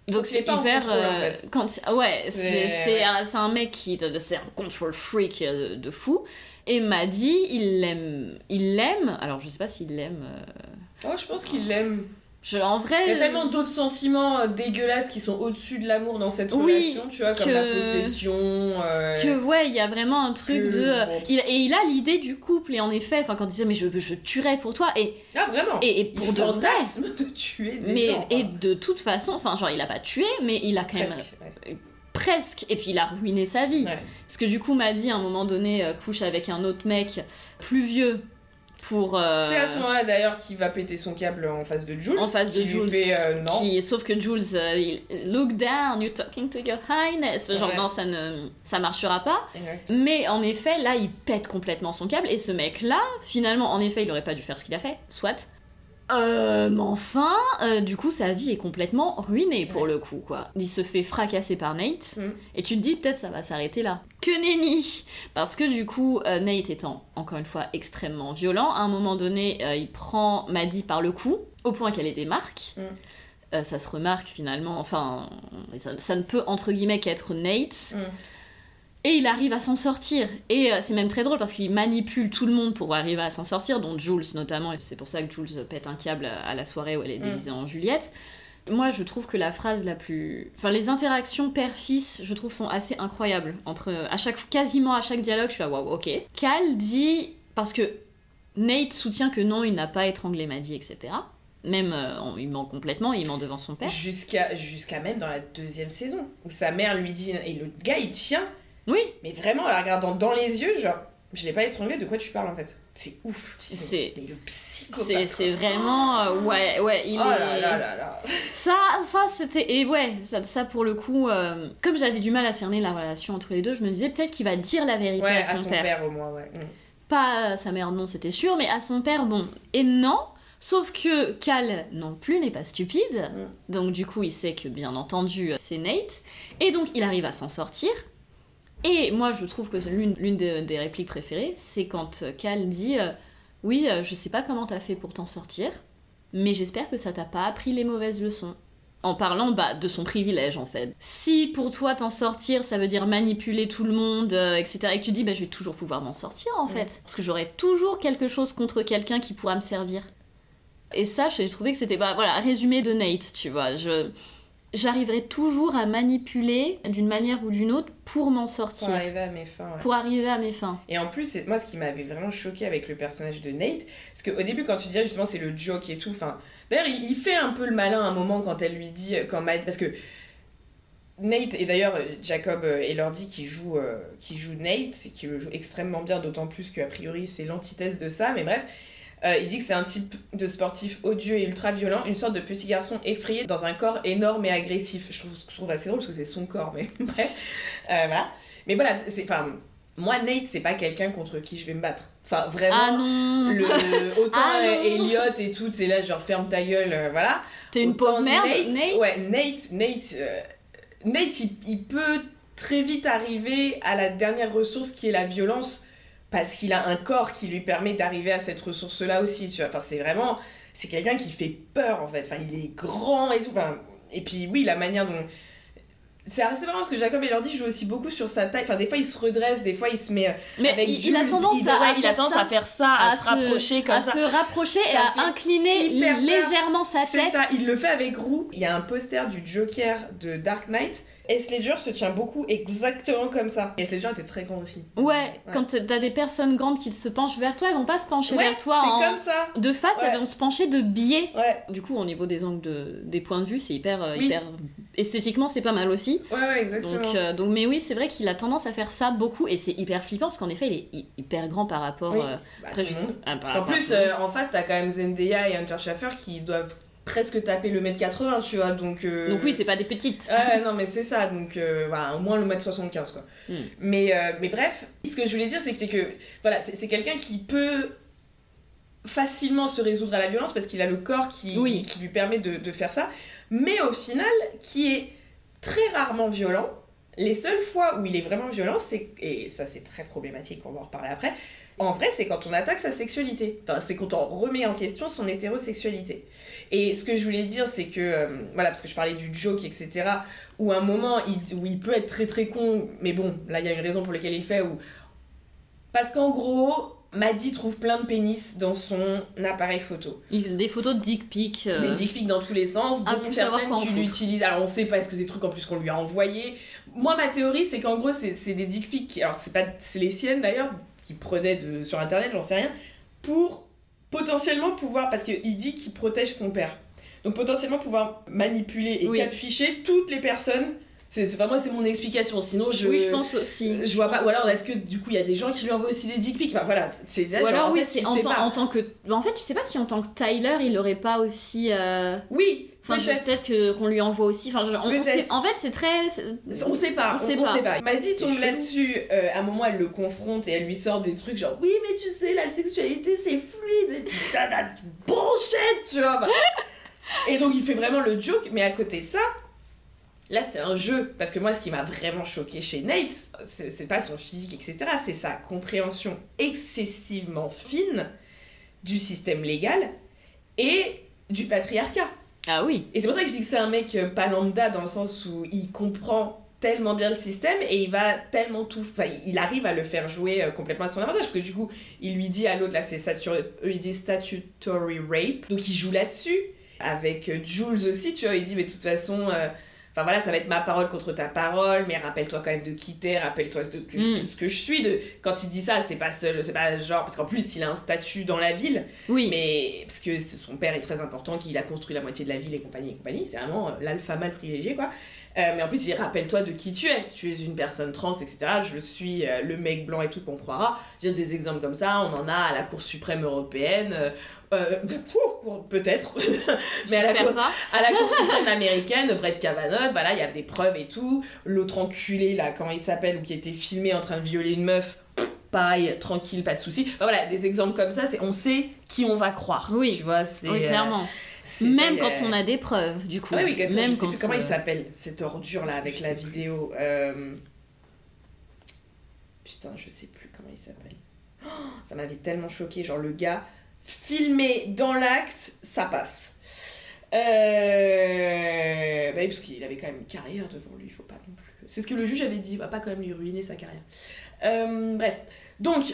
[0.07, 0.57] donc c'est hyper.
[0.61, 1.47] contrôle, en euh, fait.
[1.51, 3.97] quand, ouais, c'est un, c'est un mec qui.
[4.19, 6.23] C'est un control freak de fou.
[6.67, 8.37] Et m'a dit, il l'aime.
[8.49, 9.17] Il l'aime.
[9.21, 10.23] Alors, je sais pas s'il l'aime.
[11.03, 12.03] Oh, je pense qu'il l'aime.
[12.47, 12.95] Je, en vrai.
[13.07, 16.51] Il y a tellement d'autres sentiments euh, dégueulasses qui sont au-dessus de l'amour dans cette
[16.53, 18.33] Oui, relation, tu vois, comme que- la possession.
[18.35, 20.83] euh, que ouais, il y a vraiment un truc que- de.
[20.83, 21.23] euh, bon.
[21.27, 23.73] il- et il a l'idée du couple, et en effet, enfin, quand il disait, mais
[23.73, 26.69] je, je tuerais pour toi, et, Ah, vraiment et, et pour Il de vrai.
[27.17, 28.27] de tuer des Mais, gens.
[28.29, 31.07] et de toute façon, enfin, genre, il a pas tué, mais il a quand même
[31.07, 31.33] Presque,
[31.65, 31.77] ouais.
[32.13, 33.85] presque, et puis il a ruiné sa vie.
[33.85, 33.99] Ouais.
[34.27, 36.87] Parce que du coup, m'a dit à un moment donné, euh, couche avec un autre
[36.87, 37.21] mec
[37.59, 38.21] plus vieux
[38.89, 39.17] pour.
[39.17, 42.19] euh, C'est à ce moment-là d'ailleurs qu'il va péter son câble en face de Jules.
[42.19, 42.89] En face de Jules.
[42.89, 43.59] fait, euh, non.
[43.59, 47.51] qui- sauf que Jules, euh, il, look down, you're talking to your highness.
[47.51, 47.75] Genre, Ouais.
[47.75, 49.41] non, ça ne ça marchera pas.
[49.55, 49.91] Exact.
[49.91, 52.27] Mais en effet, là, il pète complètement son câble.
[52.29, 54.97] Et ce mec-là, finalement, en effet, il aurait pas dû faire ce qu'il a fait,
[55.09, 55.47] soit.
[56.11, 57.33] Euh, mais enfin,
[57.63, 59.87] euh, du coup, sa vie est complètement ruinée pour Ouais.
[59.89, 60.49] le coup, quoi.
[60.55, 62.31] Il se fait fracasser par Nate, Mm.
[62.55, 64.03] et tu te dis peut-être ça va s'arrêter là.
[64.21, 68.79] Que nenni Parce que du coup, euh, Nate étant encore une fois extrêmement violent, à
[68.81, 72.25] un moment donné, euh, il prend Maddie par le cou, au point qu'elle ait des
[72.25, 72.75] marques.
[72.77, 73.63] Mm.
[73.63, 75.29] Ça se remarque finalement, enfin,
[75.77, 77.93] ça, ça ne peut entre guillemets qu'être Nate.
[77.95, 77.99] Mm.
[79.05, 80.27] Et il arrive à s'en sortir.
[80.49, 83.29] Et euh, c'est même très drôle parce qu'il manipule tout le monde pour arriver à
[83.29, 84.73] s'en sortir, dont Jules notamment.
[84.73, 87.11] Et c'est pour ça que Jules pète un câble à à la soirée où elle
[87.11, 87.23] est Mm.
[87.29, 88.11] déguisée en Juliette.
[88.71, 90.51] Moi, je trouve que la phrase la plus.
[90.57, 93.53] Enfin, les interactions père-fils, je trouve, sont assez incroyables.
[93.65, 93.93] Entre.
[94.09, 94.49] À chaque...
[94.49, 96.09] Quasiment à chaque dialogue, je suis là, waouh, ok.
[96.35, 97.33] Cal dit.
[97.53, 97.83] Parce que
[98.57, 101.13] Nate soutient que non, il n'a pas étranglé Maddie, etc.
[101.63, 103.87] Même, euh, il ment complètement, il ment devant son père.
[103.87, 107.97] Jusqu'à jusqu'à même dans la deuxième saison, où sa mère lui dit, et le gars
[107.99, 108.43] il tient,
[108.87, 110.97] Oui, mais vraiment en la regardant dans les yeux, genre,
[111.33, 112.77] je l'ai pas étranglé, de quoi tu parles en fait?
[112.93, 113.57] C'est ouf.
[113.59, 115.29] C'est- Mais le psychopathe.
[115.29, 116.19] c'est vraiment.
[116.21, 117.39] euh, ouais, ouais, il Oh est.
[117.39, 118.21] là là là là.
[118.25, 119.73] Ça, ça c'était.
[119.75, 122.91] Et ouais, ça, ça pour le coup, euh, comme j'avais du mal à cerner la
[122.93, 125.55] relation entre les deux, je me disais peut-être qu'il va dire la vérité Ouais, à
[125.55, 126.03] son, père.
[126.05, 126.49] au moins, ouais.
[126.55, 126.59] Mm.
[127.09, 129.45] Pas à sa mère, non, c'était sûr, mais à son père, bon.
[129.73, 130.17] Et non,
[130.59, 133.29] sauf que Cal non plus n'est pas stupide,
[133.69, 136.23] donc du coup il sait que bien entendu c'est Nate,
[136.59, 137.91] et donc il arrive à s'en sortir.
[138.83, 143.11] Et moi je trouve que c'est l'une des répliques préférées, c'est quand Cal dit euh,
[143.63, 145.71] Oui, euh, je sais pas comment t'as fait pour t'en sortir,
[146.33, 148.55] mais j'espère que ça t'a pas appris les mauvaises leçons.
[149.03, 150.95] En parlant bah, de son privilège en fait.
[150.99, 154.99] Si pour toi t'en sortir ça veut dire manipuler tout le monde, euh, etc., et
[154.99, 157.51] que tu dis bah, je vais toujours pouvoir m'en sortir en fait, parce que j'aurai
[157.57, 160.01] toujours quelque chose contre quelqu'un qui pourra me servir.
[160.93, 163.75] Et ça, j'ai trouvé que c'était bah, voilà, résumé de Nate, tu vois.
[163.75, 164.09] Je,
[164.75, 169.31] j'arriverai toujours à manipuler d'une manière ou d'une autre pour m'en Pour sortir, arriver à
[169.31, 169.79] mes fins, ouais.
[169.81, 170.79] pour arriver à mes fins.
[170.89, 173.85] Et en plus, c'est- moi, ce qui m'avait vraiment choqué avec le personnage de Nate,
[174.13, 176.37] parce qu'au début, quand tu disais justement c'est le joke et tout, enfin.
[176.69, 179.15] D'ailleurs, il, il fait un peu le malin à un moment quand elle lui dit.
[179.29, 179.93] Quand Matt, parce que.
[181.17, 185.27] Nate, et d'ailleurs euh, Jacob euh, Elordi qui joue, euh, qui joue Nate, et qui
[185.27, 188.65] le joue extrêmement bien, d'autant plus qu'a priori c'est l'antithèse de ça, mais bref.
[189.23, 192.33] Euh, il dit que c'est un type de sportif odieux et ultra violent, une sorte
[192.33, 195.07] de petit garçon effrayé dans un corps énorme et agressif.
[195.09, 197.31] Je trouve, je trouve assez drôle parce que c'est son corps, mais bref.
[197.89, 198.29] Euh, voilà.
[198.67, 199.23] Mais voilà, c'est.
[199.23, 199.55] Enfin,
[199.97, 202.09] moi, Nate, c'est pas quelqu'un contre qui je vais me battre.
[202.25, 202.75] Enfin, vraiment.
[202.77, 203.63] Ah non Le,
[204.19, 204.81] autant Ah non.
[204.83, 207.41] Elliot et tout, c'est là, genre ferme ta gueule, euh, voilà.
[207.71, 210.15] T'es une pauvre merde, Nate, Nate, Ouais, Nate, Nate,
[211.05, 212.21] Nate il, il peut
[212.55, 215.84] très vite arriver à la dernière ressource qui est la violence
[216.37, 219.67] parce qu'il a un corps qui lui permet d'arriver à cette ressource-là aussi, tu vois.
[219.69, 220.37] Enfin, c'est vraiment,
[220.73, 222.21] c'est quelqu'un qui fait peur en fait.
[222.25, 223.51] Enfin, il est grand et tout.
[223.51, 223.77] Enfin,
[224.11, 225.13] et puis oui, la manière dont
[226.27, 228.63] c'est assez marrant parce que Jacob Elordi joue aussi beaucoup sur sa taille.
[228.63, 230.35] Enfin, des fois il se redresse, des fois il se met.
[230.59, 232.45] Mais avec il, a tendance il, à, ouais, à il a faire tendance ça, à
[232.45, 234.11] faire ça, à, à se se- rapprocher comme à ça.
[234.11, 236.17] se rapprocher Ça et à incliner peur.
[236.19, 237.31] légèrement sa C'est tête.
[237.31, 238.49] ça, il le fait avec Roux.
[238.53, 241.05] Il y a un poster du Joker de Dark Knight.
[241.29, 243.73] Heath Ledger se tient beaucoup exactement comme ça.
[243.77, 244.83] Et Ledger était très grand aussi.
[244.97, 248.07] Ouais, quand t'as des personnes grandes qui se penchent vers toi, elles vont pas se
[248.07, 249.47] pencher Ouais, vers toi c'est en- comme ça.
[249.55, 250.09] de face, Ouais.
[250.11, 251.29] elles vont se pencher de biais.
[251.35, 254.15] Ouais, Du coup, au niveau des angles de, des points de vue, c'est hyper, euh,
[254.17, 254.25] Oui.
[254.27, 254.43] hyper
[254.97, 256.21] esthétiquement, c'est pas mal aussi.
[256.31, 256.93] ouais, ouais, exactement.
[257.01, 259.57] Donc, euh, donc, mais oui, c'est vrai qu'il a tendance à faire ça beaucoup et
[259.57, 262.13] c'est hyper flippant parce qu'en effet, il est hy- hyper grand par rapport.
[262.13, 262.19] Oui.
[262.21, 262.85] euh, Bah, après,
[263.25, 266.09] ah, par rapport à plus, euh, en face, t'as quand même Zendaya et Hunter Schaffer
[266.17, 266.73] qui doivent
[267.05, 268.71] presque taper le mètre 80, tu vois.
[268.71, 270.27] Donc, euh, donc oui, c'est pas des petites.
[270.29, 273.23] Ouais, non, mais c'est ça, donc euh, voilà, au moins le mètre 75, quoi.
[273.47, 273.53] Mm.
[273.79, 276.07] Mais, euh, mais bref, ce que je voulais dire, c'est que, que
[276.41, 277.91] voilà, c'est c'est quelqu'un qui peut
[279.05, 281.83] facilement se résoudre à la violence parce qu'il a le corps qui, Oui.
[281.83, 283.07] qui lui permet de, de faire ça,
[283.51, 284.25] mais au final,
[284.59, 285.09] qui est
[285.61, 286.69] très rarement violent.
[287.17, 290.71] Les seules fois où il est vraiment violent, c'est, et ça c'est très problématique, on
[290.71, 291.33] va en reparler après,
[291.77, 293.59] en vrai, c'est quand on attaque sa sexualité.
[293.63, 296.25] Enfin, c'est quand on remet en question son hétérosexualité.
[296.71, 299.33] Et ce que je voulais dire, c'est que, euh, voilà, parce que je parlais du
[299.33, 299.89] joke, etc.,
[300.57, 303.59] où à un moment, il, où il peut être très très con, mais bon, là,
[303.59, 304.77] il y a une raison pour laquelle il le fait, où...
[305.91, 310.21] Parce qu'en gros, Maddy trouve plein de pénis dans son appareil photo.
[310.31, 311.67] Des photos de dick pic.
[311.67, 314.43] euh, Des dick pics dans tous les sens, dont certaines qu'il utilise.
[314.43, 316.55] Alors on sait pas, est-ce que c'est des trucs en plus qu'on lui a envoyés
[316.93, 320.11] Moi, ma théorie, c'est qu'en gros, c'est des dick pics, alors c'est pas c'est les
[320.11, 320.71] siennes d'ailleurs,
[321.05, 322.71] qu'il prenait de, sur internet, j'en sais rien,
[323.21, 323.67] pour
[324.11, 326.77] potentiellement pouvoir, parce qu'il dit qu'il protège son père.
[327.23, 329.17] Donc potentiellement pouvoir manipuler et Oui.
[329.17, 330.75] catficher toutes les personnes.
[331.23, 332.87] C'est vraiment c'est mon explication, sinon je.
[332.87, 333.85] Oui, je pense aussi.
[333.85, 334.23] Je vois pas.
[334.23, 336.07] Ou alors est-ce que du coup il y a des gens qui lui envoient aussi
[336.07, 336.53] des dick pics?
[336.55, 338.79] Enfin voilà, c'est Ou genre, alors, oui, c'est en, en tant que.
[339.07, 341.69] bah, en fait, je sais pas si en tant que Tyler, il aurait pas aussi.
[341.71, 343.77] euh, Oui, Enfin, peut-être.
[343.79, 344.49] qu'on lui envoie aussi.
[344.53, 345.05] Enfin, je- on- on Peut-être.
[345.05, 345.87] sait- en fait, c'est très.
[346.67, 347.53] On sait pas, On sait on pas.
[347.53, 347.81] sait pas.
[347.81, 351.13] Maddy tombe là-dessus, euh, à un moment elle le confronte et elle lui sort des
[351.13, 354.69] trucs genre oui mais tu sais la sexualité c'est fluide et putain la
[355.07, 356.17] bullshit tu vois.
[356.17, 356.27] bah.
[357.29, 359.19] et donc il fait vraiment le joke mais à côté de ça,
[360.29, 363.13] là c'est un jeu parce que moi ce qui m'a vraiment choqué chez Nate
[363.45, 368.07] c'est pas son physique etc c'est sa compréhension excessivement fine
[368.83, 369.89] du système légal
[370.57, 372.09] et du patriarcat.
[372.47, 372.87] Ah oui.
[372.93, 374.81] Et c'est pour ça que je dis que c'est un mec euh, pas lambda dans
[374.81, 378.81] le sens où il comprend tellement bien le système et il va tellement tout.
[378.81, 381.51] Enfin, il arrive à le faire jouer euh, complètement à son avantage parce que du
[381.53, 382.99] coup, il lui dit à l'autre, là, c'est
[383.79, 385.49] disent statutory rape.
[385.49, 386.37] Donc il joue là-dessus.
[386.79, 389.29] Avec euh, Jules aussi, tu vois, il dit, mais de toute façon.
[389.29, 389.49] euh,
[389.95, 392.71] Enfin voilà, ça va être ma parole contre ta parole, mais rappelle-toi quand même de
[392.71, 394.19] qui t'es, rappelle-toi de, que je- Mm.
[394.19, 394.81] de ce que je suis.
[394.81, 394.99] De...
[395.21, 397.05] Quand il dit ça, c'est pas seul, c'est pas genre.
[397.05, 399.29] Parce qu'en plus, il a un statut dans la ville, Oui.
[399.29, 402.37] mais parce que son père est très important, qu'il a construit la moitié de la
[402.37, 404.89] ville et compagnie et compagnie, c'est vraiment euh, l'alpha mâle privilégié quoi.
[405.37, 407.91] Euh, mais en plus il dit rappelle-toi de qui tu es, tu es une personne
[407.91, 408.37] trans etc.
[408.61, 410.79] Je suis euh, le mec blanc et tout qu'on croira.
[411.01, 414.09] J'ai des exemples comme ça, on en a à la Cour suprême européenne, euh,
[414.53, 414.79] euh,
[415.69, 416.15] peut-être,
[416.89, 417.51] mais à la, cour, pas.
[417.73, 421.23] à la Cour suprême américaine, Brett Kavanaugh, voilà il y a des preuves et tout.
[421.43, 424.63] L'autre enculé là, comment il s'appelle, ou qui était filmé en train de violer une
[424.63, 424.99] meuf.
[425.51, 426.85] Pareil, tranquille, pas de soucis.
[426.95, 429.71] Enfin, voilà, des exemples comme ça, c'est on sait qui on va croire.
[429.73, 429.95] Oui.
[429.97, 430.49] Tu vois, c'est.
[430.49, 431.07] Oui, clairement.
[431.61, 433.35] Même ça, quand euh, on a des preuves, du coup.
[433.37, 435.75] Ah oui, quand Même je sais quand plus comment euh, il s'appelle, cette ordure là
[435.75, 436.73] avec la vidéo.
[436.79, 437.35] euh,
[439.43, 440.95] Putain, je sais plus comment il s'appelle.
[441.45, 441.49] Oh,
[441.83, 443.45] ça m'avait tellement choqué, genre le gars
[443.83, 446.35] filmé dans l'acte, ça passe.
[447.13, 449.11] Euh...
[449.11, 451.35] Bah oui, parce qu'il avait quand même une carrière devant lui, il faut pas non
[451.35, 451.53] plus.
[451.67, 453.55] C'est ce que le juge avait dit, il va pas quand même lui ruiner sa
[453.55, 453.81] carrière.
[454.43, 455.19] Euh, bref,
[455.59, 455.85] donc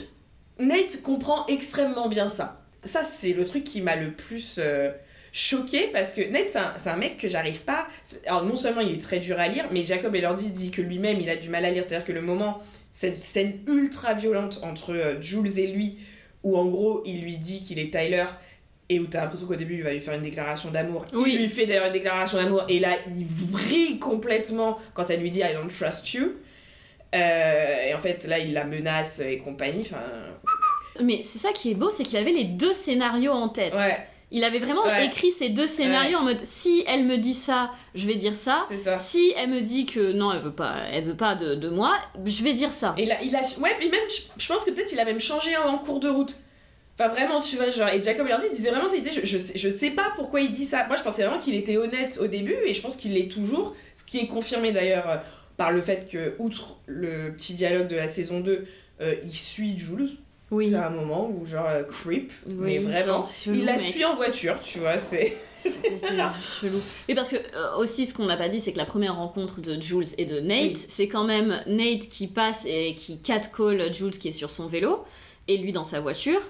[0.59, 2.65] Nate comprend extrêmement bien ça.
[2.83, 4.91] Ça, c'est le truc qui m'a le plus euh,
[5.31, 7.87] choqué parce que Nate, c'est un, mec que j'arrive pas.
[8.25, 11.19] Alors, non seulement il est très dur à lire, mais Jacob Elordi dit que lui-même
[11.19, 11.83] il a du mal à lire.
[11.83, 12.59] C'est-à-dire que le moment,
[12.91, 15.97] cette scène ultra violente entre euh, Jules et lui,
[16.43, 18.25] où en gros il lui dit qu'il est Tyler
[18.89, 21.05] et où t'as l'impression qu'au début il va lui faire une déclaration d'amour.
[21.13, 21.31] Oui.
[21.35, 25.31] Il lui fait d'ailleurs une déclaration d'amour et là il vrille complètement quand elle lui
[25.31, 26.33] dit I don't trust you.
[27.13, 29.79] Euh, et en fait là il la menace et compagnie.
[29.79, 30.03] Enfin,
[31.01, 33.73] Mais c'est ça qui est beau, c'est qu'il avait les deux scénarios en tête.
[33.73, 35.05] ouais, Il avait vraiment Ouais.
[35.07, 38.61] écrit ces deux scénarios en mode si elle me dit ça, je vais dire ça.
[38.97, 41.93] Si elle me dit que non, elle veut pas, elle veut pas de, de moi,
[42.25, 42.95] je vais dire ça.
[42.97, 43.41] Et là, il a.
[43.59, 46.07] Ouais, mais même, je- je pense que peut-être il a même changé en, cours de
[46.07, 46.35] route.
[46.97, 47.89] Enfin, vraiment, tu vois, genre.
[47.89, 48.87] Et Jacob Elordi disait vraiment.
[48.93, 50.85] Il disait, je, je, sais, je sais pas pourquoi il dit ça.
[50.87, 53.75] Moi, je pensais vraiment qu'il était honnête au début, et je pense qu'il l'est toujours.
[53.95, 55.17] Ce qui est confirmé d'ailleurs euh,
[55.57, 58.65] par le fait que, outre le petit dialogue de la saison 2,
[59.01, 60.09] euh, il suit Jules.
[60.51, 60.75] Oui.
[60.75, 62.31] à un moment où, genre, euh, creep.
[62.45, 63.21] Oui, mais vraiment.
[63.21, 63.81] chelou, il la mec.
[63.81, 65.33] suit en voiture, tu vois, c'est.
[65.55, 65.95] C'était
[66.59, 66.79] chelou.
[67.07, 69.61] Et parce que euh, aussi ce qu'on n'a pas dit, c'est que la première rencontre
[69.61, 70.85] de Jules et de Nate, Oui.
[70.89, 75.03] c'est quand même Nate qui passe et qui catcall Jules qui est sur son vélo
[75.47, 76.41] et lui dans sa voiture.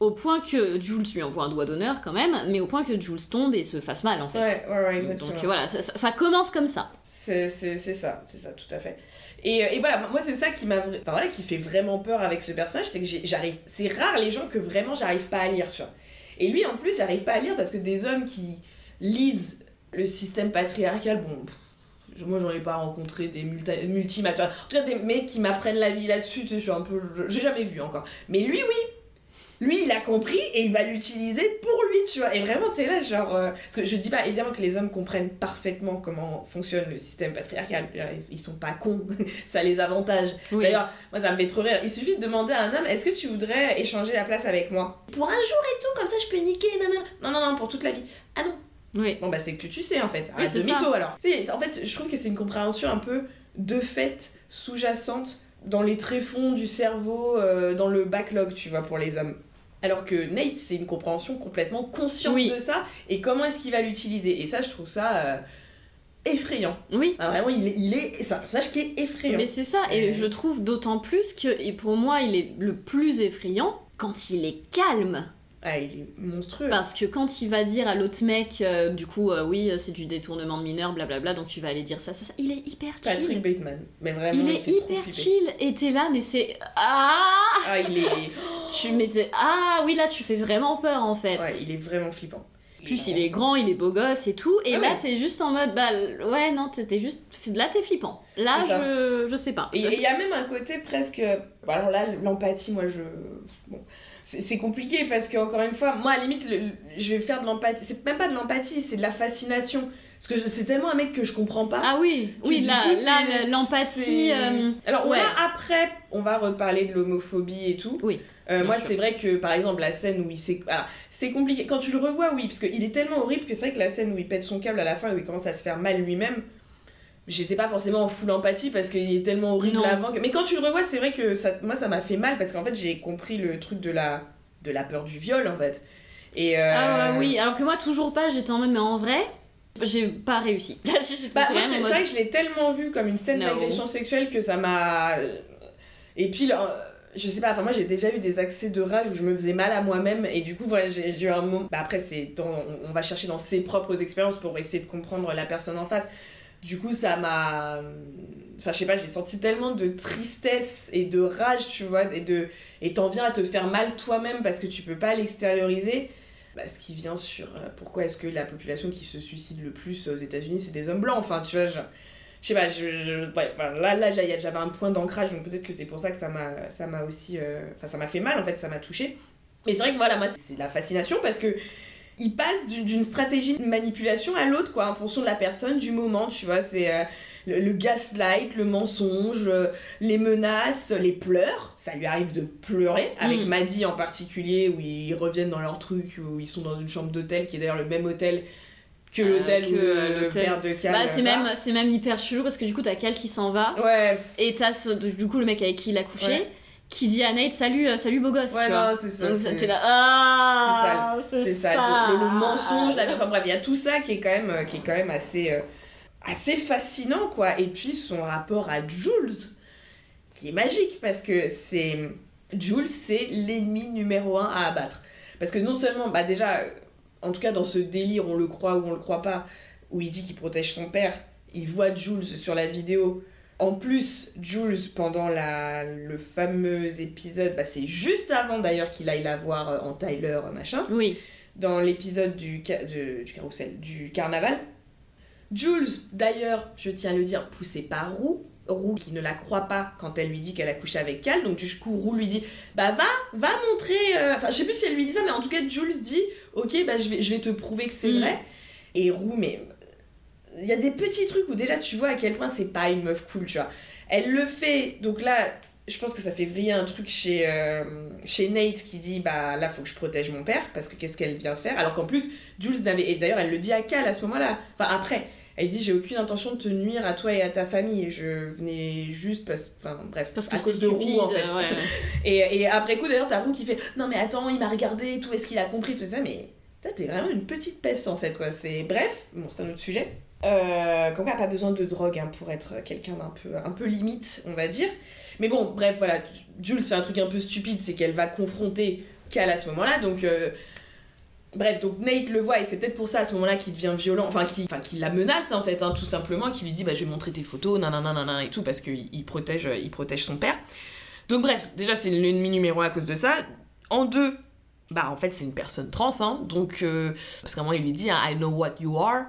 [0.00, 3.00] Au point que Jules lui envoie un doigt d'honneur quand même, mais au point que
[3.00, 4.38] Jules tombe et se fasse mal en fait.
[4.40, 5.30] Ouais, ouais, ouais, exactement.
[5.30, 6.90] Donc voilà, ça commence comme ça.
[7.28, 8.96] C'est ça, c'est ça, tout à fait.
[9.44, 12.22] Et, euh, et voilà, moi c'est ça qui m'a, enfin, voilà, qui fait vraiment peur
[12.22, 15.48] avec ce personnage, c'est que j'arrive, c'est rare les gens que vraiment j'arrive pas à
[15.48, 15.90] lire, tu vois.
[16.38, 18.60] Et lui en plus, j'arrive pas à lire parce que des hommes qui
[19.00, 21.44] lisent le système patriarcal, bon,
[22.26, 24.30] moi j'en ai pas rencontré des multi, vois.
[24.30, 26.80] En tout cas des mecs qui m'apprennent la vie là-dessus, tu sais, je suis un
[26.80, 28.04] peu, j'ai jamais vu encore.
[28.28, 28.92] Mais lui oui,
[29.60, 32.34] lui il a compris et il va l'utiliser pour lui, tu vois.
[32.34, 34.90] Et vraiment t'es là genre, euh, parce que je dis pas évidemment que les hommes
[34.90, 39.06] comprennent parfaitement comment fonctionne le système patriarcal, ils, ils sont pas cons,
[39.46, 40.30] ça les avantage.
[40.52, 40.64] Oui.
[40.64, 41.80] D'ailleurs, moi ça me fait trop rire.
[41.82, 44.70] Il suffit de demander à un homme est-ce que tu voudrais échanger la place avec
[44.70, 45.04] moi?
[45.12, 47.00] Pour un jour et tout, comme ça je peux niquer, nanana.
[47.22, 48.02] Non, non, non, pour toute la vie.
[48.36, 48.54] Ah non.
[48.94, 49.18] Oui.
[49.20, 50.30] Bon bah c'est que tu sais en fait.
[50.34, 50.78] Arrête c'est de ça.
[50.78, 51.16] mytho alors.
[51.52, 53.24] En fait, je trouve que c'est une compréhension un peu
[53.56, 58.96] de fait sous-jacente dans les tréfonds du cerveau, euh, dans le backlog, tu vois, pour
[58.98, 59.34] les hommes.
[59.82, 62.50] Alors que Nate, c'est une compréhension complètement consciente Oui.
[62.50, 64.42] de ça et comment est-ce qu'il va l'utiliser?
[64.42, 65.36] Et ça, je trouve ça euh,
[66.24, 66.76] effrayant.
[66.92, 67.14] Oui.
[67.18, 69.36] Ah, vraiment, il est, il est, c'est un personnage qui est effrayant.
[69.38, 70.12] Mais c'est ça, et Ouais.
[70.12, 74.44] je trouve d'autant plus que, et pour moi, il est le plus effrayant quand il
[74.44, 75.30] est calme.
[75.62, 76.68] Ah, il est monstrueux.
[76.68, 79.90] Parce que quand il va dire à l'autre mec, euh, du coup, euh, oui, c'est
[79.90, 82.66] du détournement de mineur, blablabla, donc tu vas aller dire ça, ça, ça, il est
[82.66, 83.18] hyper chill.
[83.20, 83.80] Patrick Bateman.
[84.00, 86.56] Mais vraiment, il est hyper chill, et t'es là, mais c'est.
[86.76, 87.12] Ah
[87.68, 88.02] Ah, il est,
[88.72, 89.30] Tu m'étais.
[89.32, 91.38] Ah oui, là, tu fais vraiment peur en fait.
[91.38, 92.44] ouais, il est vraiment flippant.
[92.84, 94.96] Plus il est grand, il est beau gosse et tout, et Ah là ouais.
[95.02, 97.24] t'es juste en mode, bah ouais, non, t'es juste.
[97.56, 98.22] Là t'es flippant.
[98.36, 99.68] Là, je, je sais pas.
[99.72, 101.20] Et il y a même un côté presque.
[101.66, 103.00] bon, alors là, l'empathie, moi, je.
[103.66, 103.80] Bon.
[104.30, 107.40] C'est compliqué parce que, encore une fois, moi, à la limite, le- je vais faire
[107.40, 107.82] de l'empathie.
[107.86, 109.88] C'est même pas de l'empathie, c'est de la fascination.
[110.18, 111.80] Parce que c'est tellement un mec que je comprends pas.
[111.82, 114.32] Ah oui, oui, là, coup, l'empathie.
[114.32, 117.98] euh, Alors, on après, on va reparler de l'homophobie et tout.
[118.02, 120.60] Oui, Euh, moi, c'est vrai que, par exemple, la scène où il s'est.
[121.10, 121.64] c'est compliqué.
[121.66, 123.88] Quand tu le revois, oui, parce qu'il est tellement horrible que c'est vrai que la
[123.88, 125.78] scène où il pète son câble à la fin, où il commence à se faire
[125.78, 126.42] mal lui-même,
[127.28, 129.84] j'étais pas forcément en full empathie parce qu'il est tellement horrible Non.
[129.84, 130.10] avant.
[130.12, 132.36] que- Mais quand tu le revois, c'est vrai que ça, moi, ça m'a fait mal
[132.38, 134.22] parce qu'en fait, j'ai compris le truc de la,
[134.62, 135.82] de la peur du viol, en fait.
[136.34, 136.58] Et.
[136.58, 139.20] euh, Ah ouais, oui, alors que moi toujours pas, j'étais en mode, mais en vrai,
[139.82, 140.80] j'ai pas réussi.
[140.84, 143.46] Bah, c'est mode- vrai que je l'ai tellement vu comme une scène No.
[143.46, 145.16] d'agression sexuelle que ça m'a.
[146.16, 146.84] Et puis, là, euh,
[147.16, 149.34] je sais pas, enfin, moi j'ai déjà eu des accès de rage où je me
[149.36, 151.68] faisais mal à moi-même et du coup, voilà, j'ai eu un moment.
[151.70, 155.32] Bah, après, c'est dans- on va chercher dans ses propres expériences pour essayer de comprendre
[155.32, 156.08] la personne en face.
[156.62, 157.80] Du coup, ça m'a.
[158.58, 162.20] Enfin, je sais pas, j'ai senti tellement de tristesse et de rage, tu vois, et
[162.20, 162.48] de.
[162.82, 166.10] Et t'en viens à te faire mal toi-même parce que tu peux pas l'extérioriser.
[166.56, 169.70] Bah, ce qui vient sur euh, pourquoi est-ce que la population qui se suicide le
[169.70, 171.18] plus aux États-Unis c'est des hommes blancs.
[171.18, 171.78] Enfin, tu vois, je,
[172.40, 175.84] sais pas, je, je- ouais, là, là j'avais un point d'ancrage, donc peut-être que c'est
[175.86, 176.28] pour ça que ça
[176.86, 177.38] m'a aussi.
[177.38, 179.16] euh, Enfin, ça m'a fait mal en fait, ça m'a touché.
[179.66, 181.54] Mais c'est vrai que voilà, moi c'est la fascination parce que
[182.18, 185.92] il passe d'une- stratégie de manipulation à l'autre, quoi, en fonction de la personne, du
[185.92, 186.60] moment, tu vois.
[186.62, 187.04] C'est euh,
[187.46, 189.68] le, le gaslight, le mensonge, euh,
[190.00, 191.72] les menaces, les pleurs.
[191.76, 193.48] Ça lui arrive de pleurer, avec Mm.
[193.48, 197.10] Maddy en particulier, où ils reviennent dans leur truc, où ils sont dans une chambre
[197.10, 198.42] d'hôtel, qui est d'ailleurs le même hôtel
[199.14, 202.58] que Euh, l'hôtel le, père de Cal Bah, c'est même, c'est même hyper chelou parce
[202.58, 204.72] que du coup, t'as Cal qui s'en va Ouais, et t'as
[205.16, 206.48] du coup le mec avec qui il a couché Ouais.
[206.88, 208.54] Qui dit à Nate Salut, euh, salut beau gosse.
[208.54, 208.90] ouais, tu vois.
[208.92, 209.28] non, c'est ça.
[209.28, 211.74] Donc c'est- t'es là, ah, c'est ça,
[212.08, 213.14] le, le mensonge, la...
[213.14, 214.96] enfin bref, il y a tout ça qui est quand même, euh, qui est quand
[214.96, 215.60] même assez, euh,
[216.22, 217.58] assez fascinant, quoi.
[217.58, 219.34] Et puis son rapport à Jules,
[220.32, 222.10] qui est magique, parce que c'est...
[222.58, 225.02] Jules, c'est l'ennemi numéro un à abattre.
[225.38, 226.60] Parce que non seulement, bah déjà,
[227.20, 229.46] en tout cas dans ce délire, on le croit ou on le croit pas,
[229.90, 231.12] où il dit qu'il protège son père,
[231.52, 233.22] il voit Jules sur la vidéo.
[233.58, 239.24] En plus, Jules, pendant la, le fameux épisode, bah c'est juste avant d'ailleurs qu'il aille
[239.24, 240.86] la voir euh, en Tyler, machin.
[240.90, 241.18] Oui,
[241.56, 244.58] dans l'épisode du carrousel, du carnaval.
[245.50, 249.62] Jules, d'ailleurs, je tiens à le dire, poussé par Roux, Roux qui ne la croit
[249.62, 252.26] pas quand elle lui dit qu'elle a couché avec Cal, donc du coup Roux lui
[252.26, 252.44] dit
[252.74, 255.30] bah va, va montrer, euh, enfin je sais plus si elle lui dit ça, mais
[255.30, 256.20] en tout cas Jules dit
[256.52, 258.18] ok bah je vais, je vais te prouver que c'est Mm.
[258.20, 258.38] vrai.
[258.94, 259.62] Et Roux, mais
[260.60, 262.90] il y a des petits trucs où déjà tu vois à quel point c'est pas
[262.90, 263.68] une meuf cool, tu vois.
[264.08, 265.48] Elle le fait, donc là
[265.86, 267.82] je pense que ça fait vriller un truc chez, euh,
[268.24, 271.16] chez Nate qui dit bah là faut que je protège mon père parce que qu'est-ce
[271.16, 271.78] qu'elle vient faire?
[271.78, 274.58] Alors qu'en plus Jules n'avait et d'ailleurs elle le dit à Cal à ce moment-là
[274.78, 277.64] enfin après elle dit j'ai aucune intention de te nuire à toi et à ta
[277.64, 281.08] famille je venais juste parce enfin bref Parce que à cause de stupide.
[281.16, 281.66] Roux en fait ouais, ouais.
[282.26, 285.20] et, et après coup d'ailleurs t'as Roux qui fait non mais attends il m'a regardé
[285.20, 286.20] tout est-ce qu'il a compris tout ça?
[286.20, 286.50] Mais
[286.94, 290.08] t'es vraiment une petite peste en fait quoi c'est bref bon c'est un autre sujet
[290.44, 293.86] euh, Conca a pas besoin de drogue hein, pour être quelqu'un d'un peu un peu
[293.86, 294.88] limite on va dire
[295.40, 296.20] mais bon bref voilà
[296.62, 299.98] Jules fait un truc un peu stupide c'est qu'elle va confronter Cal à ce moment-là
[299.98, 300.50] donc euh,
[301.56, 303.94] Bref, donc Nate le voit et c'est peut-être pour ça à ce moment-là qu'il devient
[303.96, 306.94] violent, enfin qu'il qu'il la menace en fait, hein, tout simplement, qu'il lui dit bah
[306.94, 309.90] je vais montrer tes photos, nanana nanana et tout, parce qu'il il protège, euh, il
[309.90, 310.58] protège son père.
[311.28, 313.36] Donc bref, déjà c'est l'ennemi numéro un à cause de ça.
[313.88, 314.36] En deux,
[314.90, 317.82] bah en fait c'est une personne trans, hein, donc euh, parce qu'à un moment il
[317.82, 319.24] lui dit hein, I know what you are.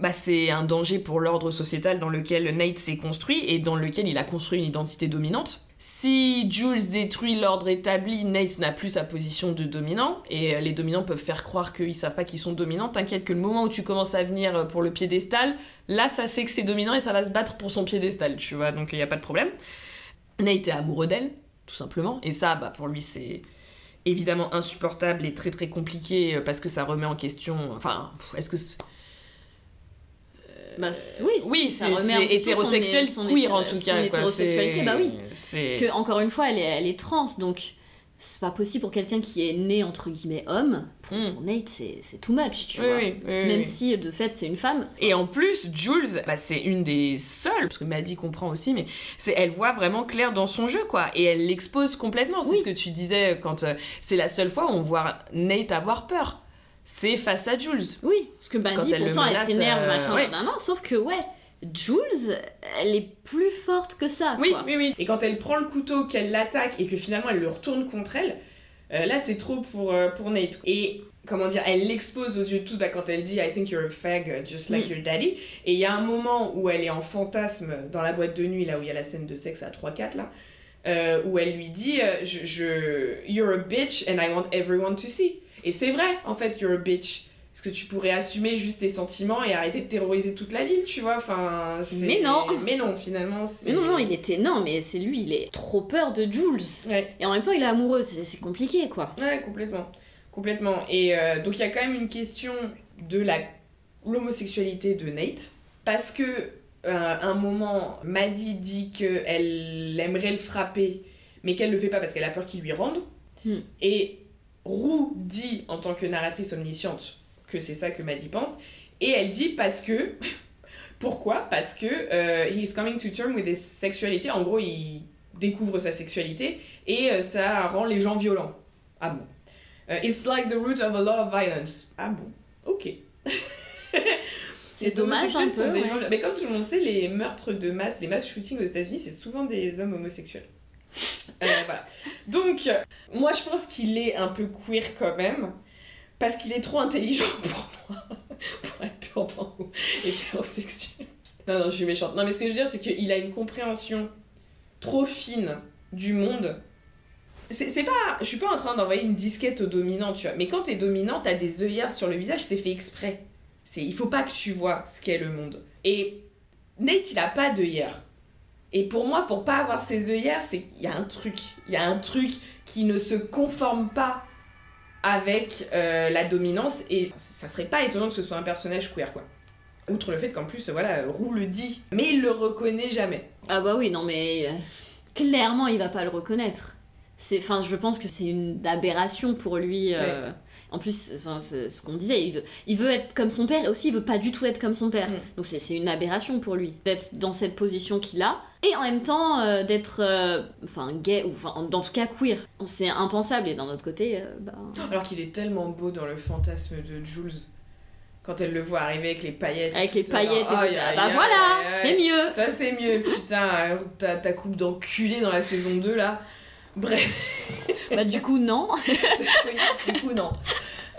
[0.00, 4.08] Bah c'est un danger pour l'ordre sociétal dans lequel Nate s'est construit et dans lequel
[4.08, 5.64] il a construit une identité dominante.
[5.78, 10.72] Si Jules détruit l'ordre établi, Nate n'a plus sa position de dominant, et euh, les
[10.72, 12.88] dominants peuvent faire croire qu'ils savent pas qu'ils sont dominants.
[12.88, 15.54] T'inquiète que le moment où tu commences à venir euh, pour le piédestal,
[15.88, 18.54] là ça sait que c'est dominant et ça va se battre pour son piédestal, tu
[18.54, 19.48] vois, donc il y a pas de problème.
[20.40, 21.32] Nate est amoureux d'elle,
[21.66, 23.42] tout simplement, et ça, bah pour lui c'est
[24.06, 27.56] évidemment insupportable et très très compliqué euh, parce que ça remet en question.
[27.76, 28.56] Enfin, est-ce que.
[30.78, 31.90] Bah, c- oui, Oui, c'est
[32.34, 33.92] hétérosexuel, son- son queer hétéro- en tout son cas.
[33.96, 35.10] quoi, hétérosexualité, bah oui.
[35.28, 37.74] Parce que, encore une fois, elle est, elle est trans, donc
[38.18, 40.86] c'est pas possible pour quelqu'un qui est né entre guillemets homme.
[41.02, 41.44] Pour Hmm.
[41.44, 42.96] Nate, c'est too much, tu Oui, vois.
[42.96, 44.88] oui, oui, Même si de fait c'est une femme.
[44.98, 48.86] Et en plus, Jules, bah, c'est une des seules, parce que Maddy comprend aussi, mais
[49.18, 51.10] c'est elle voit vraiment clair dans son jeu, quoi.
[51.14, 52.42] Et elle l'expose complètement.
[52.42, 52.58] C'est Oui.
[52.60, 56.06] ce que tu disais quand euh, c'est la seule fois où on voit Nate avoir
[56.06, 56.40] peur.
[56.84, 57.82] C'est face à Jules.
[58.02, 60.28] Oui, parce que Quand Bandit, elle le pourtant, elle menace, s'énerve, euh, machin, ouais.
[60.28, 61.18] nan, sauf que, ouais,
[61.72, 62.36] Jules,
[62.80, 64.62] elle est plus forte que ça, Oui, quoi.
[64.66, 64.94] oui, oui.
[64.98, 68.16] Et quand elle prend le couteau, qu'elle l'attaque et que finalement elle le retourne contre
[68.16, 68.36] elle,
[68.92, 70.60] euh, là c'est trop pour, euh, pour Nate.
[70.66, 73.70] Et comment dire, elle l'expose aux yeux de tous bah, quand elle dit I think
[73.70, 74.90] you're a fag just like Mm.
[74.92, 75.38] your daddy.
[75.64, 78.44] Et il y a un moment où elle est en fantasme dans la boîte de
[78.44, 80.30] nuit, là où il y a la scène de sexe à 3-4 là.
[80.86, 85.06] euh, où elle lui dit je, je- You're a bitch and I want everyone to
[85.06, 85.36] see.
[85.64, 87.26] Et c'est vrai, en fait, you're a bitch.
[87.52, 90.82] Parce que tu pourrais assumer juste tes sentiments et arrêter de terroriser toute la ville,
[90.84, 91.16] tu vois.
[91.16, 92.46] Enfin, Mais non.
[92.64, 93.44] Mais non, finalement.
[93.64, 94.38] Mais non, non, il était.
[94.38, 96.60] Non, mais c'est lui, il est trop peur de Jules.
[96.88, 97.14] Ouais.
[97.20, 99.14] Et en même temps, il est amoureux, c'est c'est compliqué, quoi.
[99.20, 99.86] Ouais, complètement.
[100.32, 100.84] Complètement.
[100.88, 102.54] Et euh, donc, il y a quand même une question
[103.08, 103.38] de la
[104.04, 105.52] l'homosexualité de Nate.
[105.84, 106.22] Parce que,
[106.86, 111.02] euh, un moment, Maddie dit qu'elle aimerait le frapper,
[111.44, 112.98] mais qu'elle le fait pas parce qu'elle a peur qu'il lui rende.
[113.44, 113.60] Hmm.
[113.80, 114.18] Et
[114.64, 118.58] Roux dit, en tant que narratrice omnisciente, que c'est ça que Maddie pense.
[119.00, 120.12] Et elle dit parce que.
[121.00, 121.46] Pourquoi?
[121.50, 124.30] Parce que euh, he is coming to term with his sexuality.
[124.30, 125.02] En gros, il
[125.38, 128.52] découvre sa sexualité et euh, ça rend les gens violents.
[129.00, 129.24] Ah bon
[129.90, 131.88] Euh, It's like the root of a lot of violence.
[131.98, 132.24] Ah bon
[132.64, 132.88] Ok.
[134.72, 135.72] C'est dommage un sont peu.
[135.72, 135.88] des ouais.
[135.88, 138.64] gens- Mais comme tout le monde sait, les meurtres de masse, les mass shootings aux
[138.64, 140.48] États-Unis, c'est souvent des hommes homosexuels.
[141.42, 141.46] Euh.
[142.26, 142.70] Donc,
[143.12, 145.52] moi je pense qu'il est un peu queer quand même,
[146.18, 148.04] parce qu'il est trop intelligent pour moi,
[148.62, 149.56] pour être purement
[150.04, 151.06] hétérosexuel.
[151.46, 152.16] Non, non, je suis méchante.
[152.16, 154.08] Non, mais ce que je veux dire, c'est qu'il a une compréhension
[154.80, 155.58] trop fine
[155.92, 156.60] du monde.
[157.50, 158.16] C'est pas.
[158.20, 160.36] Je suis pas en train d'envoyer une disquette au dominant, tu vois.
[160.36, 163.26] Mais quand t'es dominant, t'as des œillères sur le visage, c'est fait exprès.
[163.64, 165.62] C'est, il faut pas que tu vois ce qu'est le monde.
[165.84, 166.24] Et
[166.78, 168.02] Nate, il a pas d'œillères.
[168.74, 171.36] Et pour moi, pour pas avoir ces œillères, c'est qu'il y a un truc.
[171.68, 172.30] Il y a un truc
[172.64, 174.24] qui ne se conforme pas
[175.02, 176.82] avec euh, la dominance.
[176.90, 179.22] Et ça serait pas étonnant que ce soit un personnage queer, quoi.
[179.88, 181.82] Outre le fait qu'en plus, voilà, Roux le dit.
[181.92, 183.30] Mais il le reconnaît jamais.
[183.48, 184.52] Ah bah oui, non mais euh,
[185.14, 186.76] clairement il va pas le reconnaître.
[187.16, 189.94] C'est, enfin, je pense que c'est une aberration pour lui.
[189.94, 190.30] euh,
[190.72, 193.64] En plus, enfin, c'est ce qu'on disait, il veut, il veut être comme son père
[193.64, 195.08] et aussi il veut pas du tout être comme son père.
[195.08, 195.14] Mm.
[195.36, 198.82] Donc c'est c'est une aberration pour lui d'être dans cette position qu'il a et en
[198.82, 202.38] même temps euh, d'être, euh, enfin, gay ou enfin, en, en tout cas queer.
[202.64, 204.52] C'est impensable et d'un autre côté, bah,
[204.90, 207.32] Alors qu'il est tellement beau dans le fantasme de Jules.
[208.24, 209.76] Quand elle le voit arriver avec les paillettes.
[209.76, 212.30] avec les paillettes et tout, ah, bah voilà, c'est mieux.
[212.34, 216.20] Ça c'est mieux, putain, ta, ta coupe d'enculé dans la saison 2 là.
[216.76, 217.08] Bref,
[217.90, 218.68] bah du coup non.
[218.88, 220.30] oui, du coup non.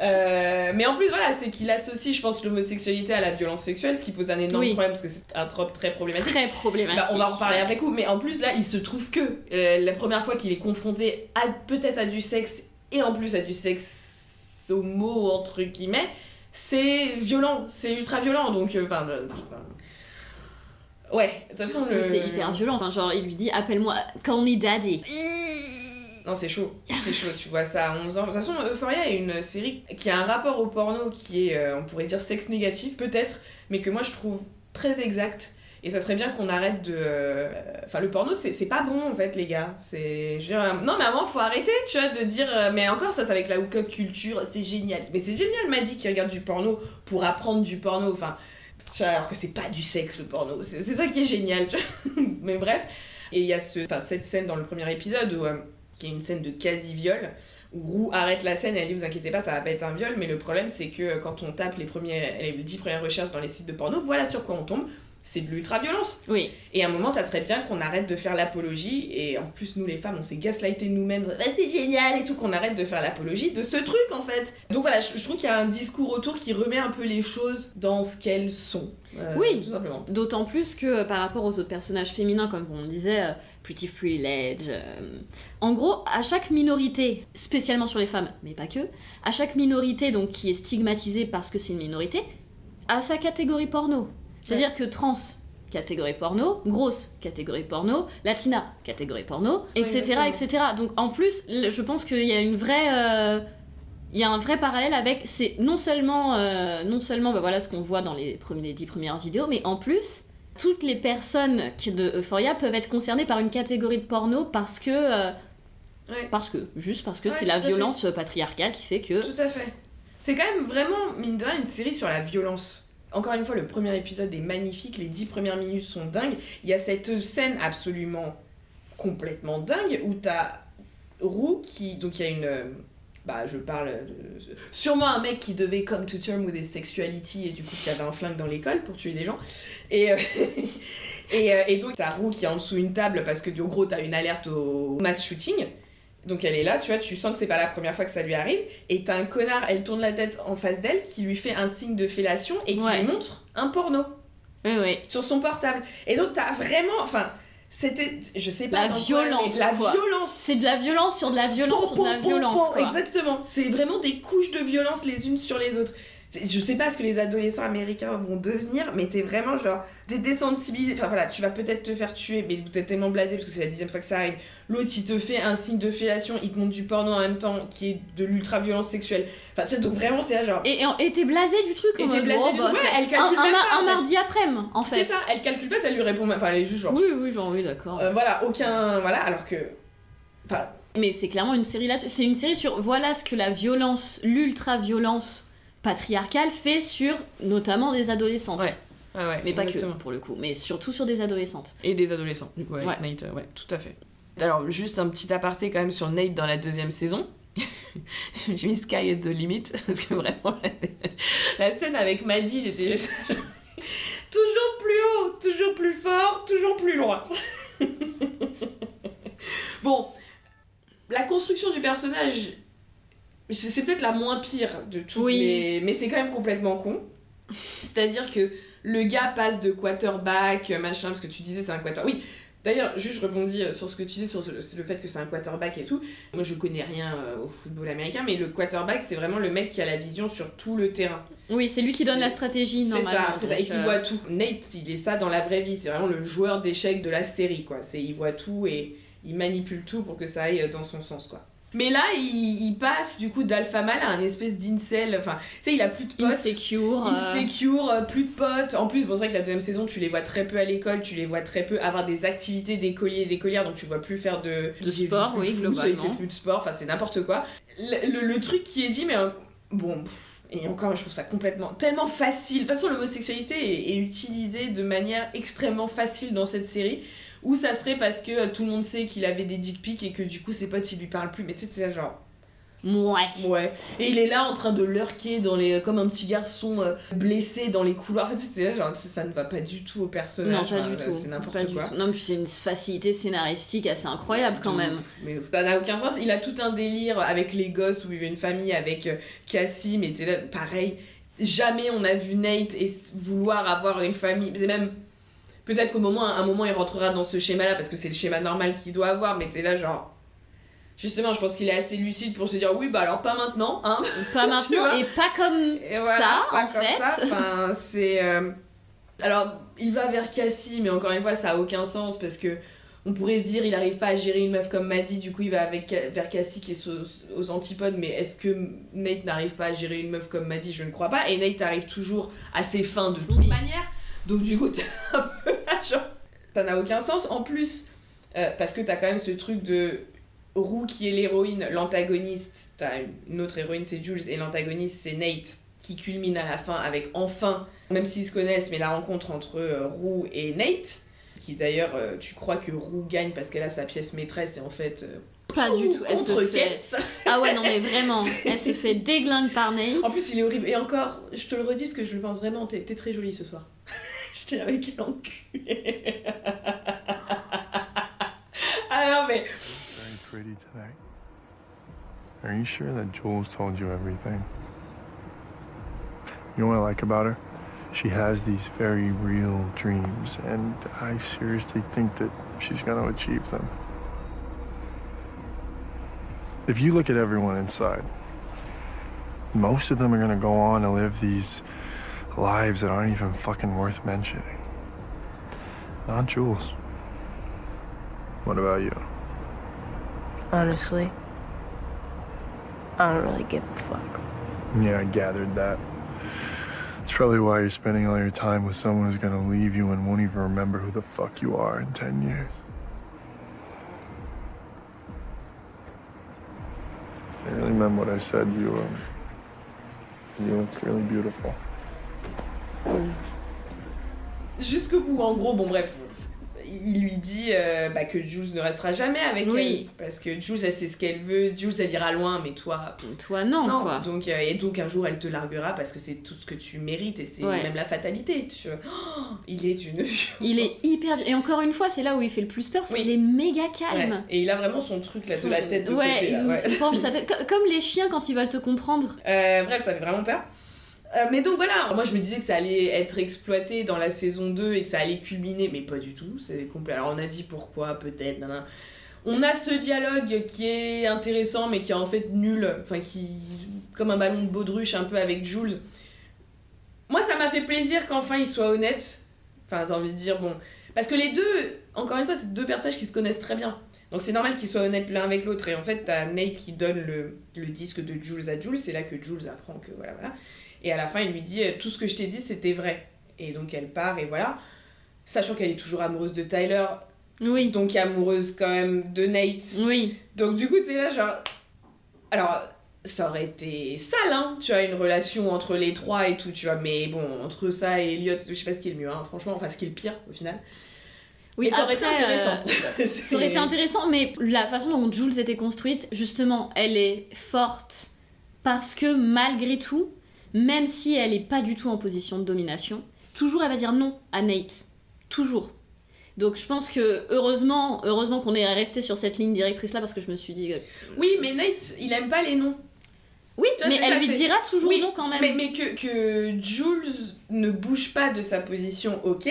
[0.02, 3.98] Euh, mais en plus, voilà, c'est qu'il associe, je pense, l'homosexualité à la violence sexuelle,
[3.98, 4.72] ce qui pose un énorme Oui.
[4.74, 6.32] problème parce que c'est un trope très problématique.
[6.34, 7.02] Très problématique.
[7.02, 9.40] Bah, on va en reparler après coup, mais en plus là, il se trouve que
[9.54, 13.36] euh, la première fois qu'il est confronté à peut-être à du sexe et en plus
[13.36, 16.10] à du sexe homo entre guillemets,
[16.52, 19.62] c'est violent, c'est ultra violent, donc enfin, euh, enfin,
[21.14, 22.02] ouais, de toute façon le.
[22.02, 22.76] C'est hyper violent.
[22.76, 25.02] Enfin, genre, il lui dit appelle-moi, call me daddy.
[26.28, 28.22] Non, c'est chaud, c'est chaud, tu vois ça à 11 ans.
[28.22, 31.58] De toute façon, Euphoria est une série qui a un rapport au porno qui est,
[31.58, 34.42] euh, on pourrait dire, sexe négatif peut-être, mais que moi je trouve
[34.74, 35.52] très exact.
[35.84, 36.96] Et ça serait bien qu'on arrête de.
[36.98, 37.48] euh,
[37.86, 39.76] Enfin, le porno, c'est pas bon en fait, les gars.
[39.78, 40.38] C'est.
[40.38, 42.48] dire, Non, mais avant, faut arrêter, tu vois, de dire.
[42.52, 45.02] euh, Mais encore, ça, c'est avec la hook-up culture, c'est génial.
[45.14, 48.12] Mais c'est génial, m'a dit qui regarde du porno pour apprendre du porno.
[48.12, 48.36] Enfin,
[49.04, 50.62] alors que c'est pas du sexe le porno.
[50.62, 51.68] C'est ça qui est génial.
[52.42, 52.86] Mais bref.
[53.32, 55.58] Et il y a cette scène dans le premier épisode où, euh,
[55.94, 57.32] qui est une scène de quasi-viol
[57.74, 59.84] où Roux arrête la scène et elle dit vous inquiétez pas ça va pas être
[59.84, 62.78] un viol mais le problème c'est que euh, quand on tape les, premiers, les 10
[62.78, 64.88] premières recherches dans les sites de porno voilà sur quoi on tombe
[65.28, 66.52] c'est de l'ultra-violence Oui.
[66.72, 69.76] et à un moment ça serait bien qu'on arrête de faire l'apologie et en plus
[69.76, 72.84] nous les femmes on s'est gaslighté nous-mêmes Bah, c'est génial et tout qu'on arrête de
[72.86, 75.58] faire l'apologie de ce truc en fait donc voilà je, je trouve qu'il y a
[75.58, 79.62] un discours autour qui remet un peu les choses dans ce qu'elles sont Euh, Oui.
[79.64, 83.22] tout simplement D'autant plus que euh, par rapport aux autres personnages féminins, comme on disait,
[83.24, 83.32] euh,
[83.64, 84.68] Pretty Privilege.
[84.68, 85.20] euh,
[85.62, 88.82] en gros, à chaque minorité, spécialement sur les femmes, mais pas que,
[89.24, 92.20] à chaque minorité donc qui est stigmatisée parce que c'est une minorité,
[92.90, 94.10] a sa catégorie porno.
[94.46, 95.14] C'est-à-dire que trans,
[95.72, 100.26] catégorie porno, grosse, catégorie porno, latina, catégorie porno, etc., exactement.
[100.26, 100.64] etc.
[100.78, 102.88] Donc en plus, je pense qu'il y a une vraie...
[102.94, 103.40] euh,
[104.14, 107.60] il y a un vrai parallèle avec c'est non seulement euh, non seulement bah voilà
[107.60, 110.26] ce qu'on voit dans les premiers les dix premières vidéos mais en plus
[110.58, 114.80] toutes les personnes qui de Euphoria peuvent être concernées par une catégorie de porno parce
[114.80, 115.32] que euh,
[116.08, 116.28] Ouais.
[116.32, 117.68] parce que juste parce que Ouais, c'est la fait.
[117.68, 119.74] violence patriarcale qui fait que Tout à fait.
[120.20, 122.85] C'est quand même vraiment, mine de rien, une série sur la violence.
[123.16, 126.36] Encore une fois, le premier épisode est magnifique, les dix premières minutes sont dingues.
[126.64, 128.36] Il y a cette scène absolument
[128.98, 130.60] complètement dingue où t'as
[131.22, 131.96] Roux qui.
[131.96, 132.44] Donc il y a une.
[132.46, 132.64] euh,
[133.26, 133.90] Bah, je parle.
[134.72, 137.90] sûrement un mec qui devait come to term with his sexuality et du coup qui
[137.90, 139.38] avait un flingue dans l'école pour tuer des gens.
[139.90, 140.18] Et, euh,
[141.34, 143.86] euh, et donc t'as Roux qui est en dessous une table parce que du gros
[143.88, 145.56] t'as une alerte au mass shooting.
[146.26, 148.12] Donc elle est là, tu vois, tu sens que c'est pas la première fois que
[148.12, 148.60] ça lui arrive.
[148.90, 151.68] Et t'as un connard, elle tourne la tête en face d'elle, qui lui fait un
[151.68, 153.02] signe de fellation et qui Ouais.
[153.04, 154.04] lui montre un porno
[154.66, 155.84] oui oui sur son portable.
[156.08, 157.32] Et donc t'as vraiment, enfin,
[157.70, 159.92] c'était, je sais pas, La quoi, violence, la quoi.
[159.92, 160.32] violence.
[160.32, 162.82] c'est de la violence sur de la violence sur de la violence quoi.
[162.82, 165.92] Exactement, c'est vraiment des couches de violence les unes sur les autres.
[166.44, 170.18] Je sais pas ce que les adolescents américains vont devenir, mais t'es vraiment genre des
[170.18, 170.94] désensibilisés.
[170.94, 173.66] Enfin voilà, tu vas peut-être te faire tuer, mais t'es tellement blasé parce que c'est
[173.66, 174.36] la dixième fois que ça arrive.
[174.70, 177.38] L'autre, il te fait un signe de fellation, il te montre du porno en même
[177.38, 179.26] temps, qui est de l'ultra-violence sexuelle.
[179.54, 180.62] Enfin, tu sais, donc vraiment, t'es là genre.
[180.66, 182.78] et, et, et t'es blasé du truc Et en t'es blasé oh, du bah, truc.
[182.78, 185.70] Ouais, c'est elle calcule un, pas, un mardi après-midi en fait C'est ça, elle calcule
[185.70, 186.38] pas, ça lui répond même.
[186.38, 186.94] Enfin, elle est juste genre.
[186.96, 189.00] oui oui genre oui d'accord euh, voilà, aucun.
[189.00, 189.56] Voilà, alors que.
[190.46, 190.68] Enfin,
[190.98, 192.10] Mais c'est clairement une série là-dessus.
[192.10, 195.45] C'est une série sur voilà ce que la violence, l'ultra-violence
[195.86, 198.62] patriarcale fait sur notamment des adolescentes.
[199.16, 199.38] Ouais.
[199.46, 201.76] Mais pas que pour le coup, mais surtout sur des adolescentes.
[201.84, 203.00] Et des adolescents, du coup, avec Ouais.
[203.00, 203.96] Nate, ouais, tout à fait.
[204.42, 207.28] Alors, juste un petit aparté quand même sur Nate dans la deuxième saison.
[208.54, 210.70] J'ai mis Sky at the Limit, parce que vraiment, la,
[211.60, 213.14] la scène avec Maddie, j'étais juste.
[213.30, 217.24] toujours plus haut, toujours plus fort, toujours plus loin.
[219.84, 220.08] bon,
[221.10, 222.54] la construction du personnage,
[223.50, 225.40] c'est peut-être la moins pire de toutes Oui.
[225.40, 225.82] les.
[225.82, 227.02] Mais c'est quand même complètement con.
[227.84, 228.50] C'est-à-dire que
[228.84, 232.14] le gars passe de quarterback, machin, parce que tu disais c'est un quarterback.
[232.16, 232.24] Oui,
[232.64, 235.20] d'ailleurs, juste je rebondis euh, sur ce que tu dis, sur le fait que c'est
[235.20, 236.02] un quarterback et tout.
[236.34, 239.70] Moi je connais rien euh, au football américain, mais le quarterback c'est vraiment le mec
[239.70, 241.24] qui a la vision sur tout le terrain.
[241.52, 243.28] Oui, c'est lui qui donne la stratégie C'est normalement.
[243.28, 244.20] ça, c'est ça, et donc, qui euh, voit tout.
[244.30, 247.24] Nate, il est ça dans la vraie vie, c'est vraiment le joueur d'échecs de la
[247.24, 247.84] série, quoi.
[247.84, 251.28] C'est, il voit tout et il manipule tout pour que ça aille dans son sens,
[251.28, 251.46] quoi.
[251.76, 255.70] Mais là, il, il passe du coup d'alpha male à un espèce d'incel, enfin, tu
[255.72, 256.28] sais, il a plus de potes.
[256.34, 257.06] Insecure.
[257.06, 258.76] euh, Insecure, euh, plus de potes.
[258.78, 260.64] En plus, bon, c'est vrai que la deuxième saison, tu les vois très peu à
[260.64, 264.02] l'école, tu les vois très peu avoir des activités d'écoliers et d'écolières, donc tu vois
[264.02, 266.04] plus faire de, De sport, oui, foot, soit Il globalement.
[266.12, 267.44] fait plus de sport, enfin, c'est n'importe quoi.
[267.78, 269.30] Le, le- le truc qui est dit, mais euh,
[269.72, 270.02] bon.
[270.52, 272.64] Et encore, je trouve ça complètement tellement facile.
[272.64, 277.02] De toute façon, l'homosexualité est, est utilisée de manière extrêmement facile dans cette série.
[277.46, 280.04] Ou ça serait parce que euh, tout le monde sait qu'il avait des dick pics
[280.04, 281.46] et que du coup ses potes ils lui parlent plus.
[281.46, 282.20] Mais tu sais, c'est genre.
[282.84, 283.28] Ouais.
[283.44, 283.74] Ouais.
[284.00, 286.94] Et il est là en train de lurker dans les, comme un petit garçon euh,
[287.16, 288.32] blessé dans les couloirs.
[288.32, 290.72] En fait, là, genre, ça, ça ne va pas du tout au personnage.
[290.72, 291.12] Non, pas du tout.
[291.12, 291.84] C'est n'importe quoi.
[291.98, 294.98] Non, puis c'est une facilité scénaristique assez incroyable quand même.
[295.24, 296.14] Mais ça n'a aucun sens.
[296.22, 299.16] Il a tout un délire avec les gosses où il veut une famille avec euh,
[299.48, 300.98] Cassie, mais t'es là, pareil.
[301.40, 304.52] Jamais on a vu Nate et vouloir avoir une famille.
[304.56, 304.92] C'est même.
[305.66, 308.40] Peut-être qu'au moment, un moment, il rentrera dans ce schéma-là parce que c'est le schéma
[308.40, 310.12] normal qu'il doit avoir, mais t'es là, genre.
[310.98, 313.82] Justement, je pense qu'il est assez lucide pour se dire oui, bah alors pas maintenant,
[313.84, 314.00] hein.
[314.34, 316.98] Pas maintenant et pas comme Et voilà, ça pas en comme fait.
[316.98, 317.16] ça.
[317.24, 318.24] Enfin, c'est.
[318.24, 318.52] euh,
[319.22, 322.56] Alors, il va vers Cassie, mais encore une fois, ça a aucun sens parce que
[323.08, 325.44] on pourrait se dire il arrive pas à gérer une meuf comme Maddie, du coup
[325.44, 329.52] il va avec, vers Cassie qui est aux, aux antipodes, mais est-ce que Nate n'arrive
[329.52, 331.28] pas à gérer une meuf comme Maddie Je ne crois pas.
[331.30, 333.48] Et Nate arrive toujours à ses fins de toute Oui.
[333.48, 333.84] manière.
[334.28, 335.55] Donc, du coup, t'es un peu
[335.90, 336.08] genre.
[336.54, 337.30] Ça n'a aucun sens.
[337.30, 337.88] En plus,
[338.38, 340.02] euh, parce que t'as quand même ce truc de.
[340.56, 345.58] Roux qui est l'héroïne, l'antagoniste, t'as une autre héroïne c'est Jules et l'antagoniste c'est Nate
[345.86, 349.60] qui culmine à la fin avec enfin, même s'ils se connaissent, mais la rencontre entre
[349.60, 351.02] euh, Roux et Nate,
[351.40, 354.62] qui d'ailleurs euh, tu crois que Roux gagne parce qu'elle a sa pièce maîtresse et
[354.62, 355.20] en fait euh,
[355.54, 356.04] Pas du tout.
[356.08, 356.76] Elle se contre fait...
[357.28, 358.24] Ah ouais, non mais vraiment.
[358.46, 360.04] Elle se fait déglingue par Nate.
[360.04, 362.22] En plus il est horrible et encore, je te le redis parce que je le
[362.22, 363.70] pense vraiment, t'es très jolie ce soir.
[364.46, 366.24] Je t'ai avec l'enculé.
[368.90, 370.92] ah non mais Very pretty today.
[372.44, 374.44] Are you sure that Jules told you everything?
[376.58, 377.38] You know what I like about her?
[377.94, 382.30] She has these very real dreams, and I seriously think that
[382.60, 383.68] she's going to achieve them.
[386.68, 388.04] If you look at everyone inside,
[389.54, 391.64] most of them are going to go on to live these
[392.38, 394.44] lives that aren't even fucking worth mentioning.
[396.08, 396.74] Not Jules.
[398.44, 399.02] What about you?
[400.52, 401.12] Honestly,
[402.98, 404.22] I don't really give a fuck.
[404.82, 405.80] Yeah, I gathered that.
[407.02, 410.08] It's probably why you're spending all your time with someone who's gonna leave you and
[410.08, 412.52] won't even remember who the fuck you are in 10 years.
[417.46, 418.48] I really meant what I said.
[418.54, 418.98] You, um,
[420.48, 421.54] you look really beautiful.
[424.60, 425.94] Jusqu'au bout en gros, bon bref.
[426.68, 429.82] Il lui dit euh, bah, que Jules ne restera jamais avec Oui.
[429.88, 432.98] elle parce que Jules elle sait ce qu'elle veut, Jules elle ira loin mais toi
[433.20, 434.00] Toi non, non quoi.
[434.00, 436.56] donc euh, et donc un jour elle te larguera parce que c'est tout ce que
[436.56, 437.62] tu mérites et c'est Ouais.
[437.62, 438.70] même la fatalité tu.
[438.72, 440.04] Oh, il est une
[440.42, 442.84] Il est hyper et encore une fois c'est là où il fait le plus peur
[442.92, 443.00] Oui.
[443.04, 443.70] qu'il est méga Ouais.
[443.78, 444.24] calme.
[444.28, 446.40] et il a vraiment son truc là de Son- la tête de ouais, côté là,
[446.42, 446.56] il ouais.
[446.56, 449.16] se penche sa tête co- comme les chiens quand ils veulent te comprendre.
[449.28, 450.44] Euh, bref, ça fait vraiment peur.
[451.16, 454.10] Euh, mais donc voilà, moi je me disais que ça allait être exploité dans la
[454.10, 456.94] saison 2 et que ça allait culminer, mais pas du tout, c'est complet.
[456.94, 458.66] Alors on a dit pourquoi, peut-être, nanana.
[459.26, 463.28] On a ce dialogue qui est intéressant mais qui est en fait nul, enfin qui.
[463.94, 465.80] comme un ballon de baudruche un peu avec Jules.
[467.10, 469.26] Moi ça m'a fait plaisir qu'enfin il soit honnête.
[469.68, 470.56] Enfin, t'as envie de dire, bon.
[470.94, 473.80] Parce que les deux, encore une fois, c'est deux personnages qui se connaissent très bien.
[474.12, 475.68] Donc c'est normal qu'ils soient honnêtes l'un avec l'autre.
[475.68, 478.78] Et en fait, t'as Nate qui donne le, le disque de Jules à Jules.
[478.78, 480.34] C'est là que Jules apprend que voilà, voilà.
[480.86, 482.72] Et à la fin, il lui dit euh, Tout ce que je t'ai dit, c'était
[482.74, 483.08] vrai.
[483.40, 484.58] Et donc elle part, et voilà.
[485.26, 486.86] Sachant qu'elle est toujours amoureuse de Tyler,
[487.42, 487.70] Oui.
[487.72, 489.78] donc amoureuse quand même de Nate.
[489.80, 490.16] Oui.
[490.38, 491.34] Donc du coup, t'es là, genre.
[492.32, 492.62] Alors,
[493.04, 496.66] ça aurait été sale, hein, tu vois, une relation entre les trois et tout, tu
[496.68, 496.76] vois.
[496.76, 499.24] Mais bon, entre ça et Elliot, je sais pas ce qui est le mieux, hein,
[499.24, 500.60] franchement, enfin, ce qui est le pire au final.
[501.58, 502.58] Oui, Mais ça aurait été après, intéressant.
[503.00, 507.28] euh, Ça aurait été intéressant, mais la façon dont Jules était construite, justement, elle est
[507.34, 508.08] forte
[508.64, 510.10] parce que malgré tout,
[510.56, 513.04] même si elle est pas du tout en position de domination,
[513.38, 514.88] toujours elle va dire non à Nate.
[515.28, 515.70] Toujours.
[516.38, 520.14] Donc je pense que heureusement, heureusement qu'on est resté sur cette ligne directrice là parce
[520.14, 520.78] que je me suis dit euh,
[521.18, 522.78] Oui, mais Nate, il aime pas les noms.
[523.58, 525.42] oui, mais elle ça, lui dira toujours Oui, non quand même.
[525.42, 527.04] Mais, mais que, que Jules
[527.50, 529.50] ne bouge pas de sa position, ok.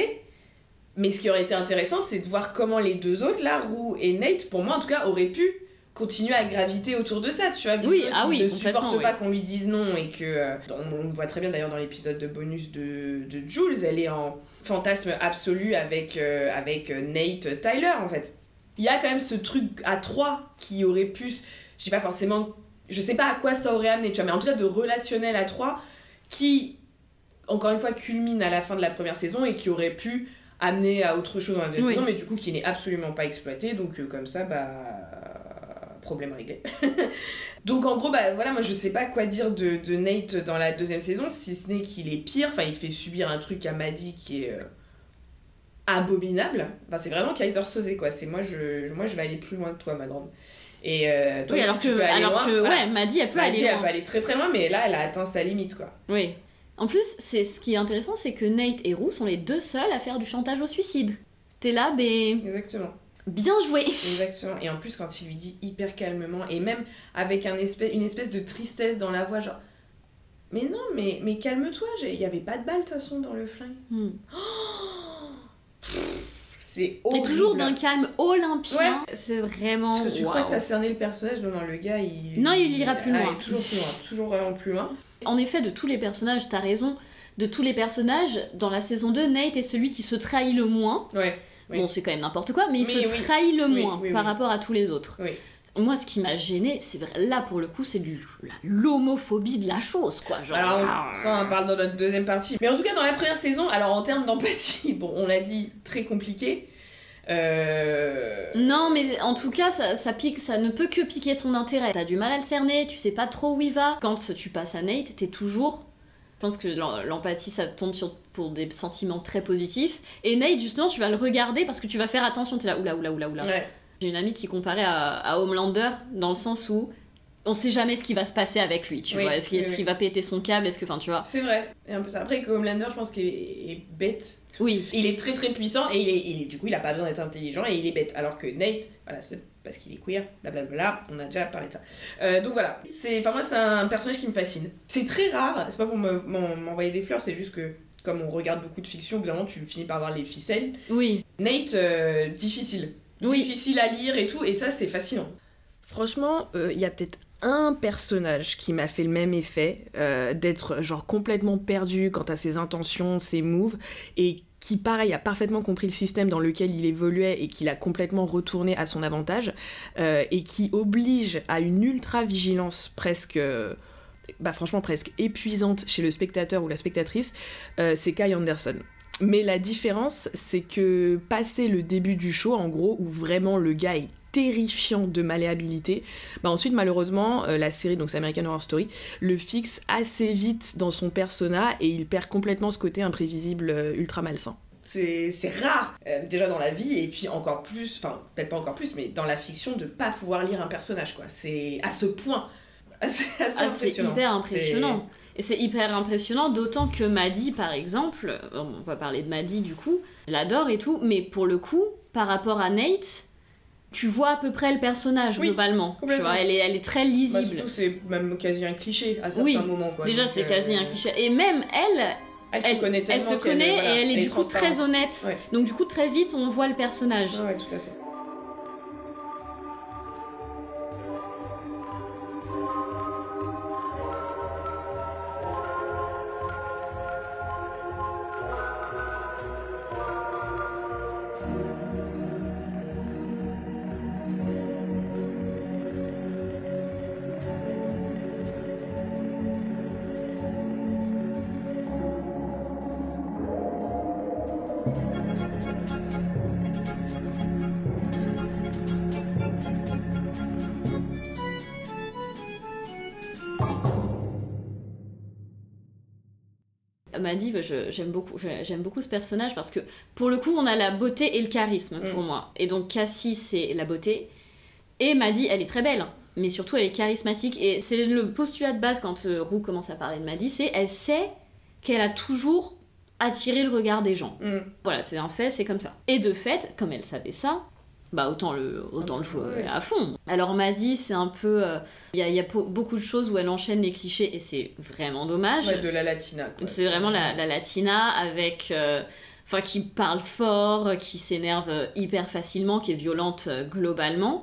[0.96, 3.94] Mais ce qui aurait été intéressant, c'est de voir comment les deux autres, là, Roux
[4.00, 5.63] et Nate, pour moi en tout cas, auraient pu
[5.94, 7.76] continuer à graviter autour de ça, tu vois.
[7.88, 9.18] Oui, que ah oui, ne supporte pas oui.
[9.18, 10.24] qu'on lui dise non et que.
[10.24, 13.84] euh, on, on le voit très bien d'ailleurs dans l'épisode de bonus de, de Jules,
[13.84, 18.34] elle est en fantasme absolu avec, euh, avec euh, Nate Tyler en fait.
[18.76, 21.30] Il y a quand même ce truc à trois qui aurait pu.
[21.78, 22.48] Je sais pas forcément.
[22.88, 24.64] Je sais pas à quoi ça aurait amené, tu vois, mais en tout cas de
[24.64, 25.80] relationnel à trois
[26.28, 26.76] qui,
[27.46, 30.28] encore une fois, culmine à la fin de la première saison et qui aurait pu
[30.60, 31.94] amener à autre chose dans la deuxième Oui.
[31.94, 34.72] saison, mais du coup qui n'est absolument pas exploité, donc euh, comme ça, bah.
[36.04, 36.62] Problème réglé.
[37.64, 40.56] donc en gros, bah voilà, moi je sais pas quoi dire de, de Nate dans
[40.58, 43.66] la deuxième saison, si ce n'est qu'il est pire, enfin il fait subir un truc
[43.66, 44.52] à Maddie qui est.
[44.52, 44.62] euh,
[45.86, 46.66] abominable.
[46.88, 48.10] Enfin, c'est vraiment Kaiser Soze, quoi.
[48.10, 50.30] C'est moi je, moi, je vais aller plus loin que toi, ma grande.
[50.82, 52.46] Et euh, toi Oui, alors que, alors loin.
[52.46, 52.84] que Voilà.
[52.84, 53.82] ouais, Maddy, elle peut Maddie, aller elle loin.
[53.82, 55.90] peut aller très très loin, mais là, elle a atteint sa limite, quoi.
[56.08, 56.34] Oui.
[56.76, 59.60] En plus, c'est ce qui est intéressant, c'est que Nate et Rue sont les deux
[59.60, 61.14] seuls à faire du chantage au suicide.
[61.60, 62.90] T'es là, ben Exactement.
[63.26, 63.82] Bien joué.
[63.82, 64.56] Exactement.
[64.60, 68.02] Et en plus, quand il lui dit hyper calmement, et même avec un espèce, une
[68.02, 69.60] espèce de tristesse dans la voix, genre.
[70.52, 73.32] Mais non, mais, mais calme-toi, il y avait pas de balle de toute façon dans
[73.32, 73.74] le flingue.
[73.90, 74.10] Hmm.
[76.60, 77.26] C'est Et horrible.
[77.26, 79.04] toujours d'un calme olympien.
[79.14, 79.92] C'est vraiment.
[79.92, 82.40] Parce que tu crois que t'as cerné le personnage, non, non, le gars, il.
[82.42, 83.34] Non, il ira plus Ah, loin.
[83.36, 84.90] toujours plus loin, toujours vraiment plus loin.
[85.24, 86.96] En effet, de tous les personnages, t'as raison.
[87.38, 90.66] De tous les personnages, dans la saison 2, Nate est celui qui se trahit le
[90.66, 91.08] moins.
[91.14, 91.38] Ouais.
[91.70, 91.78] Oui.
[91.78, 93.22] Bon, c'est quand même n'importe quoi, mais il se oui.
[93.22, 95.20] trahit le moins oui, par rapport à tous les autres.
[95.76, 98.00] Moi, ce qui m'a gêné, c'est vrai, là pour le coup, c'est
[98.62, 100.40] l'homophobie de la chose, quoi.
[100.44, 102.56] Genre, Alors, on, ça, on en parle dans notre deuxième partie.
[102.60, 105.40] Mais en tout cas, dans la première saison, alors en termes d'empathie, bon, on l'a
[105.40, 106.68] dit, très compliqué.
[107.28, 108.46] Euh...
[108.54, 111.90] Non, mais en tout cas, ça, ça pique, ça ne peut que piquer ton intérêt.
[111.92, 113.98] T'as du mal à le cerner, tu sais pas trop où il va.
[114.00, 115.86] Quand tu passes à Nate, t'es toujours.
[116.44, 120.00] Je pense que l'em- l'empathie, ça tombe sur, pour des sentiments très positifs.
[120.24, 122.58] Et Nate, justement, tu vas le regarder parce que tu vas faire attention.
[122.58, 123.46] T'es là, oula, oula, oula, oula.
[123.46, 123.66] Ouais.
[124.02, 126.90] J'ai une amie qui comparait à, à Homelander dans le sens où
[127.46, 129.36] on sait jamais ce qui va se passer avec lui, tu Oui, vois.
[129.36, 131.22] Est-ce qu'il oui, qu'il va péter son câble Est-ce que, enfin, tu vois.
[131.24, 131.70] C'est vrai.
[131.88, 132.20] Et un peu ça.
[132.20, 134.38] Après, que Homelander, je pense qu'il est, est bête.
[134.60, 134.84] Oui.
[134.92, 136.92] Il est très très puissant et il est, il est- du coup, il a pas
[136.92, 138.12] besoin d'être intelligent et il est bête.
[138.14, 141.72] Alors que Nate, voilà, c'est parce qu'il est queer, blablabla, on a déjà parlé de
[141.72, 141.80] ça.
[142.22, 144.70] Euh, donc voilà, c'est, enfin moi, c'est un personnage qui me fascine.
[144.86, 147.72] C'est très rare, c'est pas pour me- m'en- m'envoyer des fleurs, c'est juste que
[148.02, 150.24] comme on regarde beaucoup de fiction, au bout d'un moment, tu finis par voir les
[150.24, 150.74] ficelles.
[150.90, 151.24] Oui.
[151.38, 152.92] Nate, euh, difficile.
[153.22, 153.42] Oui.
[153.42, 155.28] Difficile à lire et tout, et ça, c'est fascinant.
[155.86, 160.34] Franchement, euh, il y a peut-être un personnage qui m'a fait le même effet, euh,
[160.34, 163.76] d'être genre complètement perdu quant à ses intentions, ses moves,
[164.16, 167.76] et qui pareil a parfaitement compris le système dans lequel il évoluait et qu'il a
[167.76, 169.52] complètement retourné à son avantage,
[169.98, 173.36] euh, et qui oblige à une ultra vigilance presque...
[173.36, 173.74] euh,
[174.40, 177.34] bah franchement presque épuisante chez le spectateur ou la spectatrice,
[177.76, 178.76] c'est Kai Anderson.
[179.20, 183.74] Mais la différence, c'est que passé le début du show, en gros, où vraiment le
[183.74, 183.96] gars
[184.34, 186.02] terrifiant de malléabilité,
[186.42, 188.88] bah ensuite malheureusement euh, la série donc c'est American Horror Story
[189.20, 193.94] le fixe assez vite dans son persona et il perd complètement ce côté imprévisible euh,
[193.94, 194.56] ultra malsain.
[194.86, 195.32] C'est
[195.62, 198.94] rare, euh, déjà dans la vie, et puis encore plus, enfin, peut-être pas encore plus,
[198.94, 201.24] mais dans la fiction, de pas pouvoir lire un personnage, quoi.
[201.26, 202.48] C'est à ce point.
[203.00, 204.12] Ah, c'est impressionnant.
[204.12, 205.08] hyper impressionnant.
[205.36, 209.74] Et c'est hyper impressionnant, d'autant que Maddy, par exemple, on va parler de Maddy du
[209.74, 213.26] coup, l'adore et tout, mais pour le coup, par rapport à Nate,
[213.94, 215.96] tu vois à peu près le personnage Oui, globalement.
[216.06, 217.56] Tu vois, elle est, elle est très Bah, lisible.
[217.56, 220.04] surtout, c'est même quasi un cliché à certains Oui, moments, quoi.
[220.04, 221.10] Déjà, c'est euh, quasi un cliché.
[221.16, 222.06] Et même elle,
[222.52, 225.22] Elle, se connaît elle se connaît voilà, et elle est du coup très honnête.
[225.26, 225.38] Ouais.
[225.52, 227.30] Donc du coup, très vite, on voit le personnage.
[227.40, 227.92] Ah ouais, tout à fait.
[267.18, 269.78] Maddy, je- j'aime beaucoup, j'aime beaucoup ce personnage parce que
[270.16, 272.26] pour le coup, on a la beauté et le charisme pour Mm.
[272.26, 272.50] moi.
[272.56, 274.28] Et donc Cassie, c'est la beauté.
[274.98, 276.04] Et Maddy, elle est très belle,
[276.36, 277.60] mais surtout elle est charismatique.
[277.60, 280.70] Et c'est le postulat de base quand euh, Roux commence à parler de Maddy, c'est
[280.74, 281.30] elle sait
[281.82, 282.73] qu'elle a toujours
[283.18, 284.38] attiré le regard des gens.
[284.40, 284.58] Mm.
[284.84, 285.94] Voilà, c'est un fait, c'est comme ça.
[286.08, 287.62] Et de fait, comme elle savait ça,
[288.12, 290.16] bah autant le, autant le jouer à fond.
[290.28, 291.64] Alors Maddy, c'est un peu...
[291.64, 291.78] euh,
[292.12, 294.38] Il y, a, il y a beaucoup de choses où elle enchaîne les clichés et
[294.38, 295.66] c'est vraiment dommage.
[295.66, 296.48] Ouais, de la latina.
[296.66, 298.70] C'est vraiment la, la latina avec.
[298.70, 299.02] euh,
[299.46, 304.42] Enfin, qui parle fort, qui s'énerve euh, hyper facilement, qui est violente euh, globalement.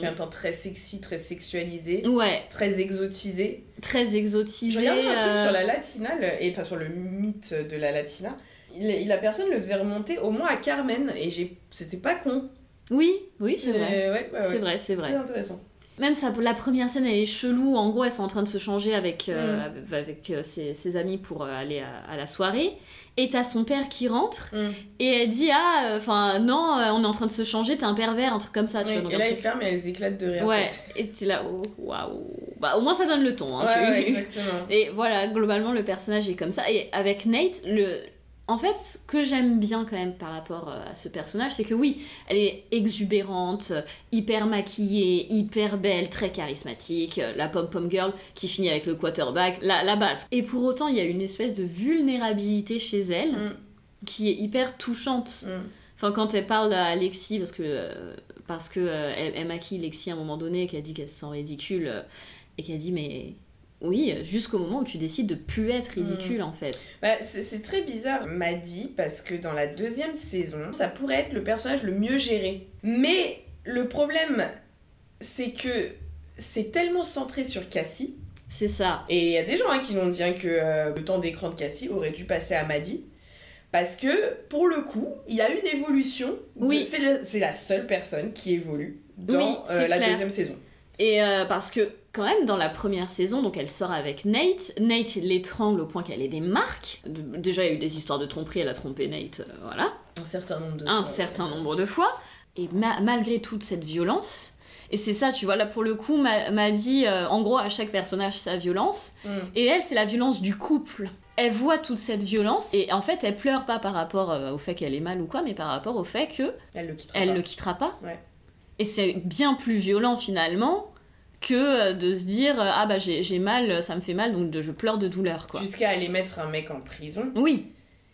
[0.00, 3.64] Qui est un temps très sexy, très sexualisé, Ouais, très exotisé.
[3.82, 4.78] très Je exotisé.
[4.80, 7.92] regardais un truc euh, sur la latina, le- et enfin sur le mythe de la
[7.92, 8.36] latina.
[8.76, 12.48] Il, la personne le faisait remonter au moins à Carmen, et j'ai, c'était pas con.
[12.90, 14.10] Oui, oui, c'est vrai.
[14.10, 14.30] ouais.
[14.42, 15.08] C'est vrai, c'est vrai.
[15.10, 15.60] Très intéressant.
[15.98, 17.76] Même ça, la première scène, elle est chelou.
[17.76, 19.60] En gros, elles sont en train de se changer avec, euh, Mm.
[19.60, 22.72] avec, avec, euh, ses, ses amis pour aller à, à la soirée.
[23.22, 24.70] Et t'as son père qui rentre Mm.
[25.00, 27.84] et elle dit Ah, enfin, non, euh, on est en train de se changer, t'es
[27.84, 28.82] un pervers, un truc comme ça.
[28.82, 30.46] Tu Oui, vois, donc et là, truc- il ferme et elles éclatent de rire.
[30.46, 32.24] Ouais, et t'es là, oh, waouh.
[32.60, 33.58] Bah, au moins, ça donne le ton.
[33.58, 34.66] Hein, Ouais, tu- ouais, exactement.
[34.70, 36.62] Et voilà, globalement, le personnage est comme ça.
[36.70, 37.86] Et avec Nate, le...
[38.50, 41.64] En fait, ce que j'aime bien quand même par rapport euh, à ce personnage, c'est
[41.64, 43.82] que oui, elle est exubérante, euh,
[44.12, 49.58] hyper maquillée, hyper belle, très charismatique, euh, la pom-pom girl qui finit avec le quarterback,
[49.62, 50.26] la, la base.
[50.32, 53.50] Et pour autant, il y a une espèce de vulnérabilité chez elle Mm.
[54.06, 55.44] qui est hyper touchante.
[55.46, 55.50] Mm.
[55.96, 59.78] Enfin, quand elle parle à Lexi, parce que, euh, parce que euh, elle, elle maquille
[59.78, 62.02] Lexi à un moment donné, qu'elle dit qu'elle se sent ridicule, euh,
[62.58, 63.34] et qu'elle dit, mais
[63.82, 66.86] oui, jusqu'au moment où tu décides de plus être ridicule en fait.
[67.00, 71.42] Bah, c'est très bizarre, Maddy, parce que dans la deuxième saison, ça pourrait être le
[71.42, 72.68] personnage le mieux géré.
[72.82, 74.48] Mais le problème,
[75.20, 75.88] c'est que
[76.36, 78.16] c'est tellement centré sur Cassie.
[78.48, 79.04] C'est ça.
[79.08, 81.18] Et il y a des gens hein, qui l'ont dit hein, que euh, le temps
[81.18, 83.04] d'écran de Cassie aurait dû passer à Maddy.
[83.72, 86.36] Parce que, pour le coup, il y a une évolution.
[86.56, 86.84] Oui.
[86.84, 90.10] C'est la, seule personne qui évolue dans Oui, euh, la clair.
[90.10, 90.56] deuxième saison.
[90.98, 94.72] Et euh, parce que quand même dans la première saison, donc elle sort avec Nate,
[94.80, 97.02] Nate l'étrangle au point qu'elle ait des marques.
[97.06, 99.92] Déjà il y a eu des histoires de tromperie, elle a trompé Nate, euh, voilà,
[100.20, 101.02] Un certain nombre de un fois.
[101.04, 102.10] certain nombre de fois.
[102.56, 104.54] Et ma- malgré toute cette violence,
[104.90, 107.58] et c'est ça, tu vois, là pour le coup, m'a m'a dit, euh, en gros,
[107.58, 109.12] à chaque personnage sa violence.
[109.24, 109.28] Mm.
[109.54, 111.10] Et elle, c'est la violence du couple.
[111.36, 114.58] Elle voit toute cette violence et en fait, elle pleure pas par rapport euh, au
[114.58, 117.18] fait qu'elle est mal ou quoi, mais par rapport au fait que Elle le quittera
[117.20, 117.34] elle pas.
[117.34, 117.98] le quittera pas.
[118.02, 118.18] Ouais.
[118.80, 120.92] Et c'est bien plus violent finalement
[121.40, 124.50] que euh, de se dire euh, ah bah j'ai mal, ça me fait mal donc
[124.50, 125.60] de- je pleure de douleur quoi.
[125.60, 127.30] Jusqu'à aller mettre un mec en prison.
[127.34, 127.68] Oui,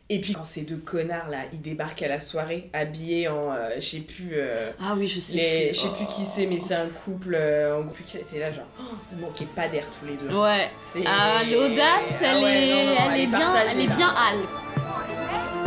[0.08, 3.70] Et puis quand ces deux connards là, ils débarquent à la soirée, habillés en, euh,
[3.76, 5.74] je sais plus, euh, ah oui je sais les- plus.
[5.74, 8.50] je sais plus qui c'est, mais c'est un couple, euh, en groupe qui c'était là
[8.52, 10.32] genre, oh, vous manquez pas d'air tous les deux.
[10.32, 10.70] Ouais.
[10.78, 15.65] C'est- Ah l'audace, Ah elle, ouais, elle, est bien, partagée, elle est bien hâle.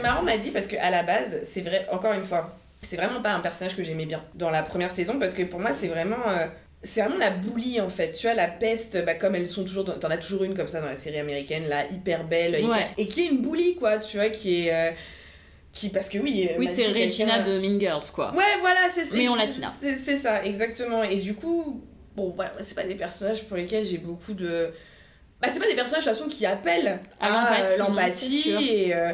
[0.00, 2.96] C'est marrant, m'a dit, parce que à la base, c'est vrai, encore une fois, c'est
[2.96, 5.72] vraiment pas un personnage que j'aimais bien dans la première saison, parce que pour moi,
[5.72, 6.28] c'est vraiment.
[6.28, 6.46] euh,
[6.82, 9.84] c'est vraiment la boulie en fait, tu vois, la peste, bah, comme elles sont toujours.
[9.84, 12.70] dans- T'en as toujours une comme ça dans la série américaine, là, hyper belle, hyper-
[12.70, 12.88] Ouais.
[12.96, 14.72] et qui est une boulie quoi, tu vois, qui est.
[14.74, 14.90] euh,
[15.72, 16.48] qui, parce que oui.
[16.50, 18.32] euh, Oui c'est Regina de Mean Girls quoi.
[18.34, 19.14] Ouais, voilà, c'est ça.
[19.14, 19.70] Mais en latina.
[19.80, 21.02] C'est ça, exactement.
[21.04, 21.82] Et du coup,
[22.16, 24.70] bon, voilà, c'est pas des personnages pour lesquels j'ai beaucoup de.
[25.40, 27.26] Bah, c'est pas des personnages de toute façon qui appellent À
[27.56, 28.50] à, l'empathie.
[28.50, 29.12] Et euh,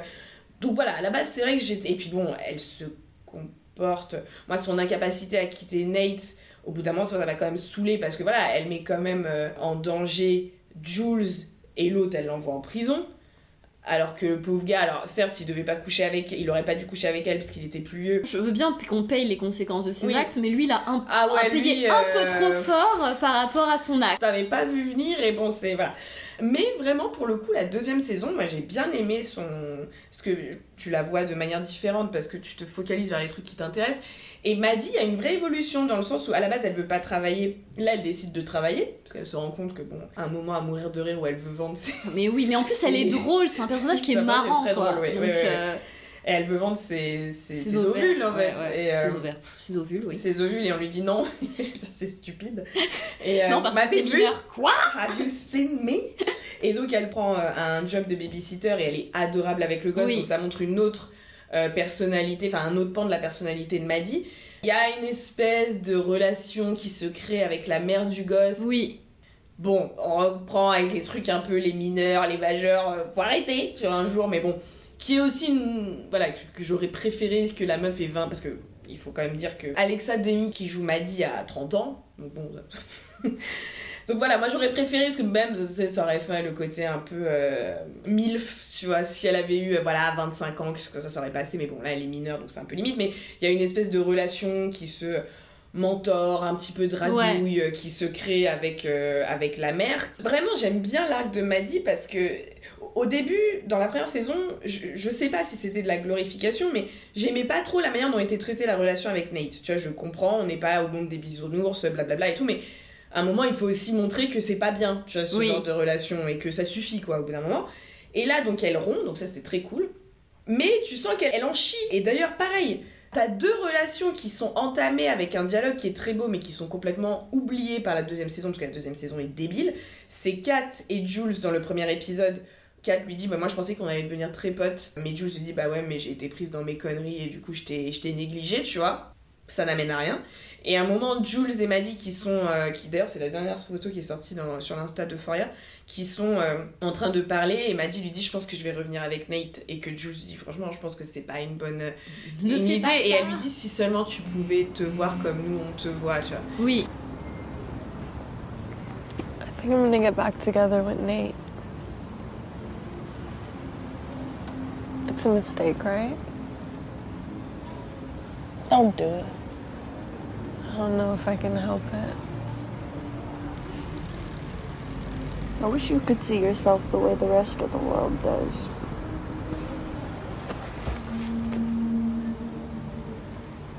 [0.61, 1.93] donc voilà, à la base, c'est vrai que j'étais.
[1.93, 2.85] Et puis bon, elle se
[3.25, 4.17] comporte.
[4.49, 6.35] Moi, son incapacité à quitter Nate,
[6.65, 9.01] au bout d'un moment, ça m'a quand même saoulé parce que voilà, elle met quand
[9.01, 11.27] même euh, en danger Jules
[11.77, 13.07] et l'autre, elle l'envoie en prison.
[13.89, 16.75] Alors que le pauvre gars, alors certes, il devait pas coucher avec, il aurait pas
[16.75, 18.23] dû coucher avec elle parce qu'il était plus vieux.
[18.25, 20.15] Je veux bien qu'on paye les conséquences de ses Oui.
[20.17, 22.53] actes, mais lui il a un, Ah ouais, a payé lui, un euh, peu trop
[22.65, 24.21] fort euh, par rapport à son acte.
[24.21, 25.93] t'avais pas vu venir et bon c'est voilà
[26.41, 29.45] mais vraiment pour le coup la deuxième saison moi j'ai bien aimé son
[30.11, 30.31] parce que
[30.77, 33.55] tu la vois de manière différente parce que tu te focalises vers les trucs qui
[33.57, 34.03] t'intéressent
[34.45, 36.87] et Maddy a une vraie évolution dans le sens où à la base elle veut
[36.87, 40.29] pas travailler là elle décide de travailler parce qu'elle se rend compte que bon un
[40.29, 41.93] moment à mourir de rire où elle veut vendre ses...
[42.15, 44.75] Mais oui, mais en plus elle est drôle, c'est un personnage qui est marrant très
[44.75, 44.93] quoi.
[44.93, 45.75] drôle, Donc, euh,
[46.29, 48.85] et elle veut vendre ses, ses, ses ses ovaires, ovules en fait ouais.
[48.87, 50.17] Et, euh, Ses ovaires, ses ovules, oui.
[50.17, 51.25] ses ovules et on lui dit non
[51.57, 52.65] Putain, c'est stupide
[53.25, 54.45] et euh, Non, parce que t'es mineur.
[54.49, 54.73] Quoi?
[54.99, 55.93] Have you seen me?
[56.63, 59.93] Et donc elle prend euh, un job de babysitter et elle est adorable avec le
[59.93, 60.17] gosse, Oui.
[60.17, 61.13] donc ça montre une autre
[61.57, 64.27] euh, personnalité, enfin un autre pan de la personnalité de Maddy.
[64.63, 68.61] Il y a une espèce de relation qui se crée avec la mère du gosse.
[68.61, 69.01] Oui,
[69.59, 73.73] Bon, on reprend avec les trucs un peu les mineurs, les majeurs, euh, faut arrêter
[73.77, 74.59] sur un jour, mais bon,
[74.99, 75.97] qui est aussi une.
[76.11, 79.23] Voilà, que, que j'aurais préféré que la meuf ait 20, parce que il faut quand
[79.23, 82.51] même dire que Alexa Demi qui joue Maddy a 30 ans, donc bon.
[84.07, 87.25] donc voilà, moi j'aurais préféré, parce que même ça aurait fait le côté un peu
[87.27, 87.75] euh,
[88.07, 91.59] MILF, tu vois, si elle avait eu, euh, voilà, 25 ans, que ça, aurait passé,
[91.59, 93.53] mais bon, là elle est mineure, donc c'est un peu limite, mais il y a
[93.53, 95.21] une espèce de relation qui se
[95.77, 100.09] mentor, un petit peu dragouille euh, qui se crée avec, euh, avec la mère.
[100.19, 102.31] Vraiment, j'aime bien l'arc de Maddy parce que
[102.95, 104.35] au début, dans la première saison,
[104.65, 108.11] je, je sais pas si c'était de la glorification, mais j'aimais pas trop la manière
[108.11, 109.63] dont était traitée la relation avec Nate.
[109.63, 112.61] Tu vois, je comprends, on n'est pas au monde des bisounours, blablabla et tout, mais
[113.17, 115.49] à un moment, il faut aussi montrer que c'est pas bien, tu vois, ce Oui.
[115.49, 117.65] genre de relation et que ça suffit, quoi, au bout d'un moment.
[118.15, 119.89] Et là, donc, elle rompt, donc ça, c'était très cool.
[120.47, 121.77] Mais tu sens qu'elle elle en chie.
[121.91, 126.13] Et d'ailleurs, pareil, t'as deux relations qui sont entamées avec un dialogue qui est très
[126.13, 129.19] beau, mais qui sont complètement oubliées par la deuxième saison, parce que la deuxième saison
[129.19, 129.73] est débile.
[130.09, 132.43] C'est Kat et Jules dans le premier épisode
[132.83, 135.41] Kat lui dit bah moi je pensais qu'on allait devenir très potes mais Jules lui
[135.41, 137.91] dit bah ouais mais j'ai été prise dans mes conneries et du coup je t'ai
[137.91, 139.11] je t'ai négligé tu vois
[139.49, 140.21] ça n'amène à rien
[140.65, 143.59] et à un moment Jules et Maddie qui sont euh, qui d'ailleurs c'est la dernière
[143.59, 145.49] photo qui est sortie dans, sur l'insta d'Euphoria
[145.87, 148.65] qui sont euh, en train de parler et Maddie lui dit je pense que je
[148.65, 151.57] vais revenir avec Nate et que Jules dit franchement je pense que c'est pas une
[151.57, 151.93] bonne
[152.43, 155.43] Ne une fais idée et elle lui dit si seulement tu pouvais te voir comme
[155.47, 156.89] nous on te voit tu vois Oui.
[159.41, 161.35] I think I'm gonna get back together with Nate.
[165.09, 166.17] It's a mistake, right?
[168.69, 169.25] Don't do it.
[170.73, 172.15] I don't know if I can help it.
[175.63, 178.69] I wish you could see yourself the way the rest of the world does.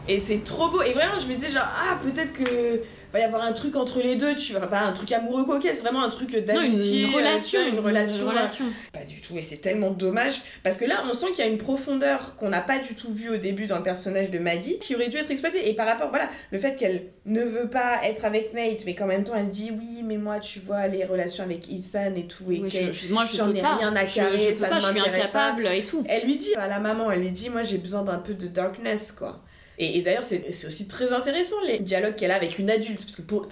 [0.08, 0.82] Et c'est trop beau.
[0.82, 2.82] Et vraiment, je me disais, genre, ah, peut-être que
[3.14, 4.68] va y avoir un truc entre les deux, tu vois.
[4.68, 7.04] Pas un truc amoureux coquet, c'est vraiment un truc une, d'amitié.
[7.04, 7.60] une euh, relation.
[7.60, 8.22] tu vois, une relation.
[8.24, 8.66] Une relation.
[8.94, 9.38] Pas du tout.
[9.38, 10.42] Et c'est tellement dommage.
[10.64, 13.14] Parce que là, on sent qu'il y a une profondeur qu'on n'a pas du tout
[13.14, 15.70] vue au début dans le personnage de Maddie, qui aurait dû être exploitée.
[15.70, 19.08] Et par rapport, voilà, le fait qu'elle ne veut pas être avec Nate, mais qu'en
[19.08, 22.52] même temps, elle dit, oui, mais moi, tu vois, les relations avec Ethan et tout.
[22.52, 23.76] Et Oui, je- je- moi, je j'en peux ai pas.
[23.78, 25.08] rien à Je- carrer, je, peux ça pas, ne je suis pas.
[25.10, 26.04] incapable et tout.
[26.08, 28.48] Elle lui dit à la maman, elle lui dit Moi j'ai besoin d'un peu de
[28.48, 29.40] darkness, quoi.
[29.78, 33.04] Et, et d'ailleurs, c'est c'est aussi très intéressant les dialogues qu'elle a avec une adulte,
[33.04, 33.48] parce que pour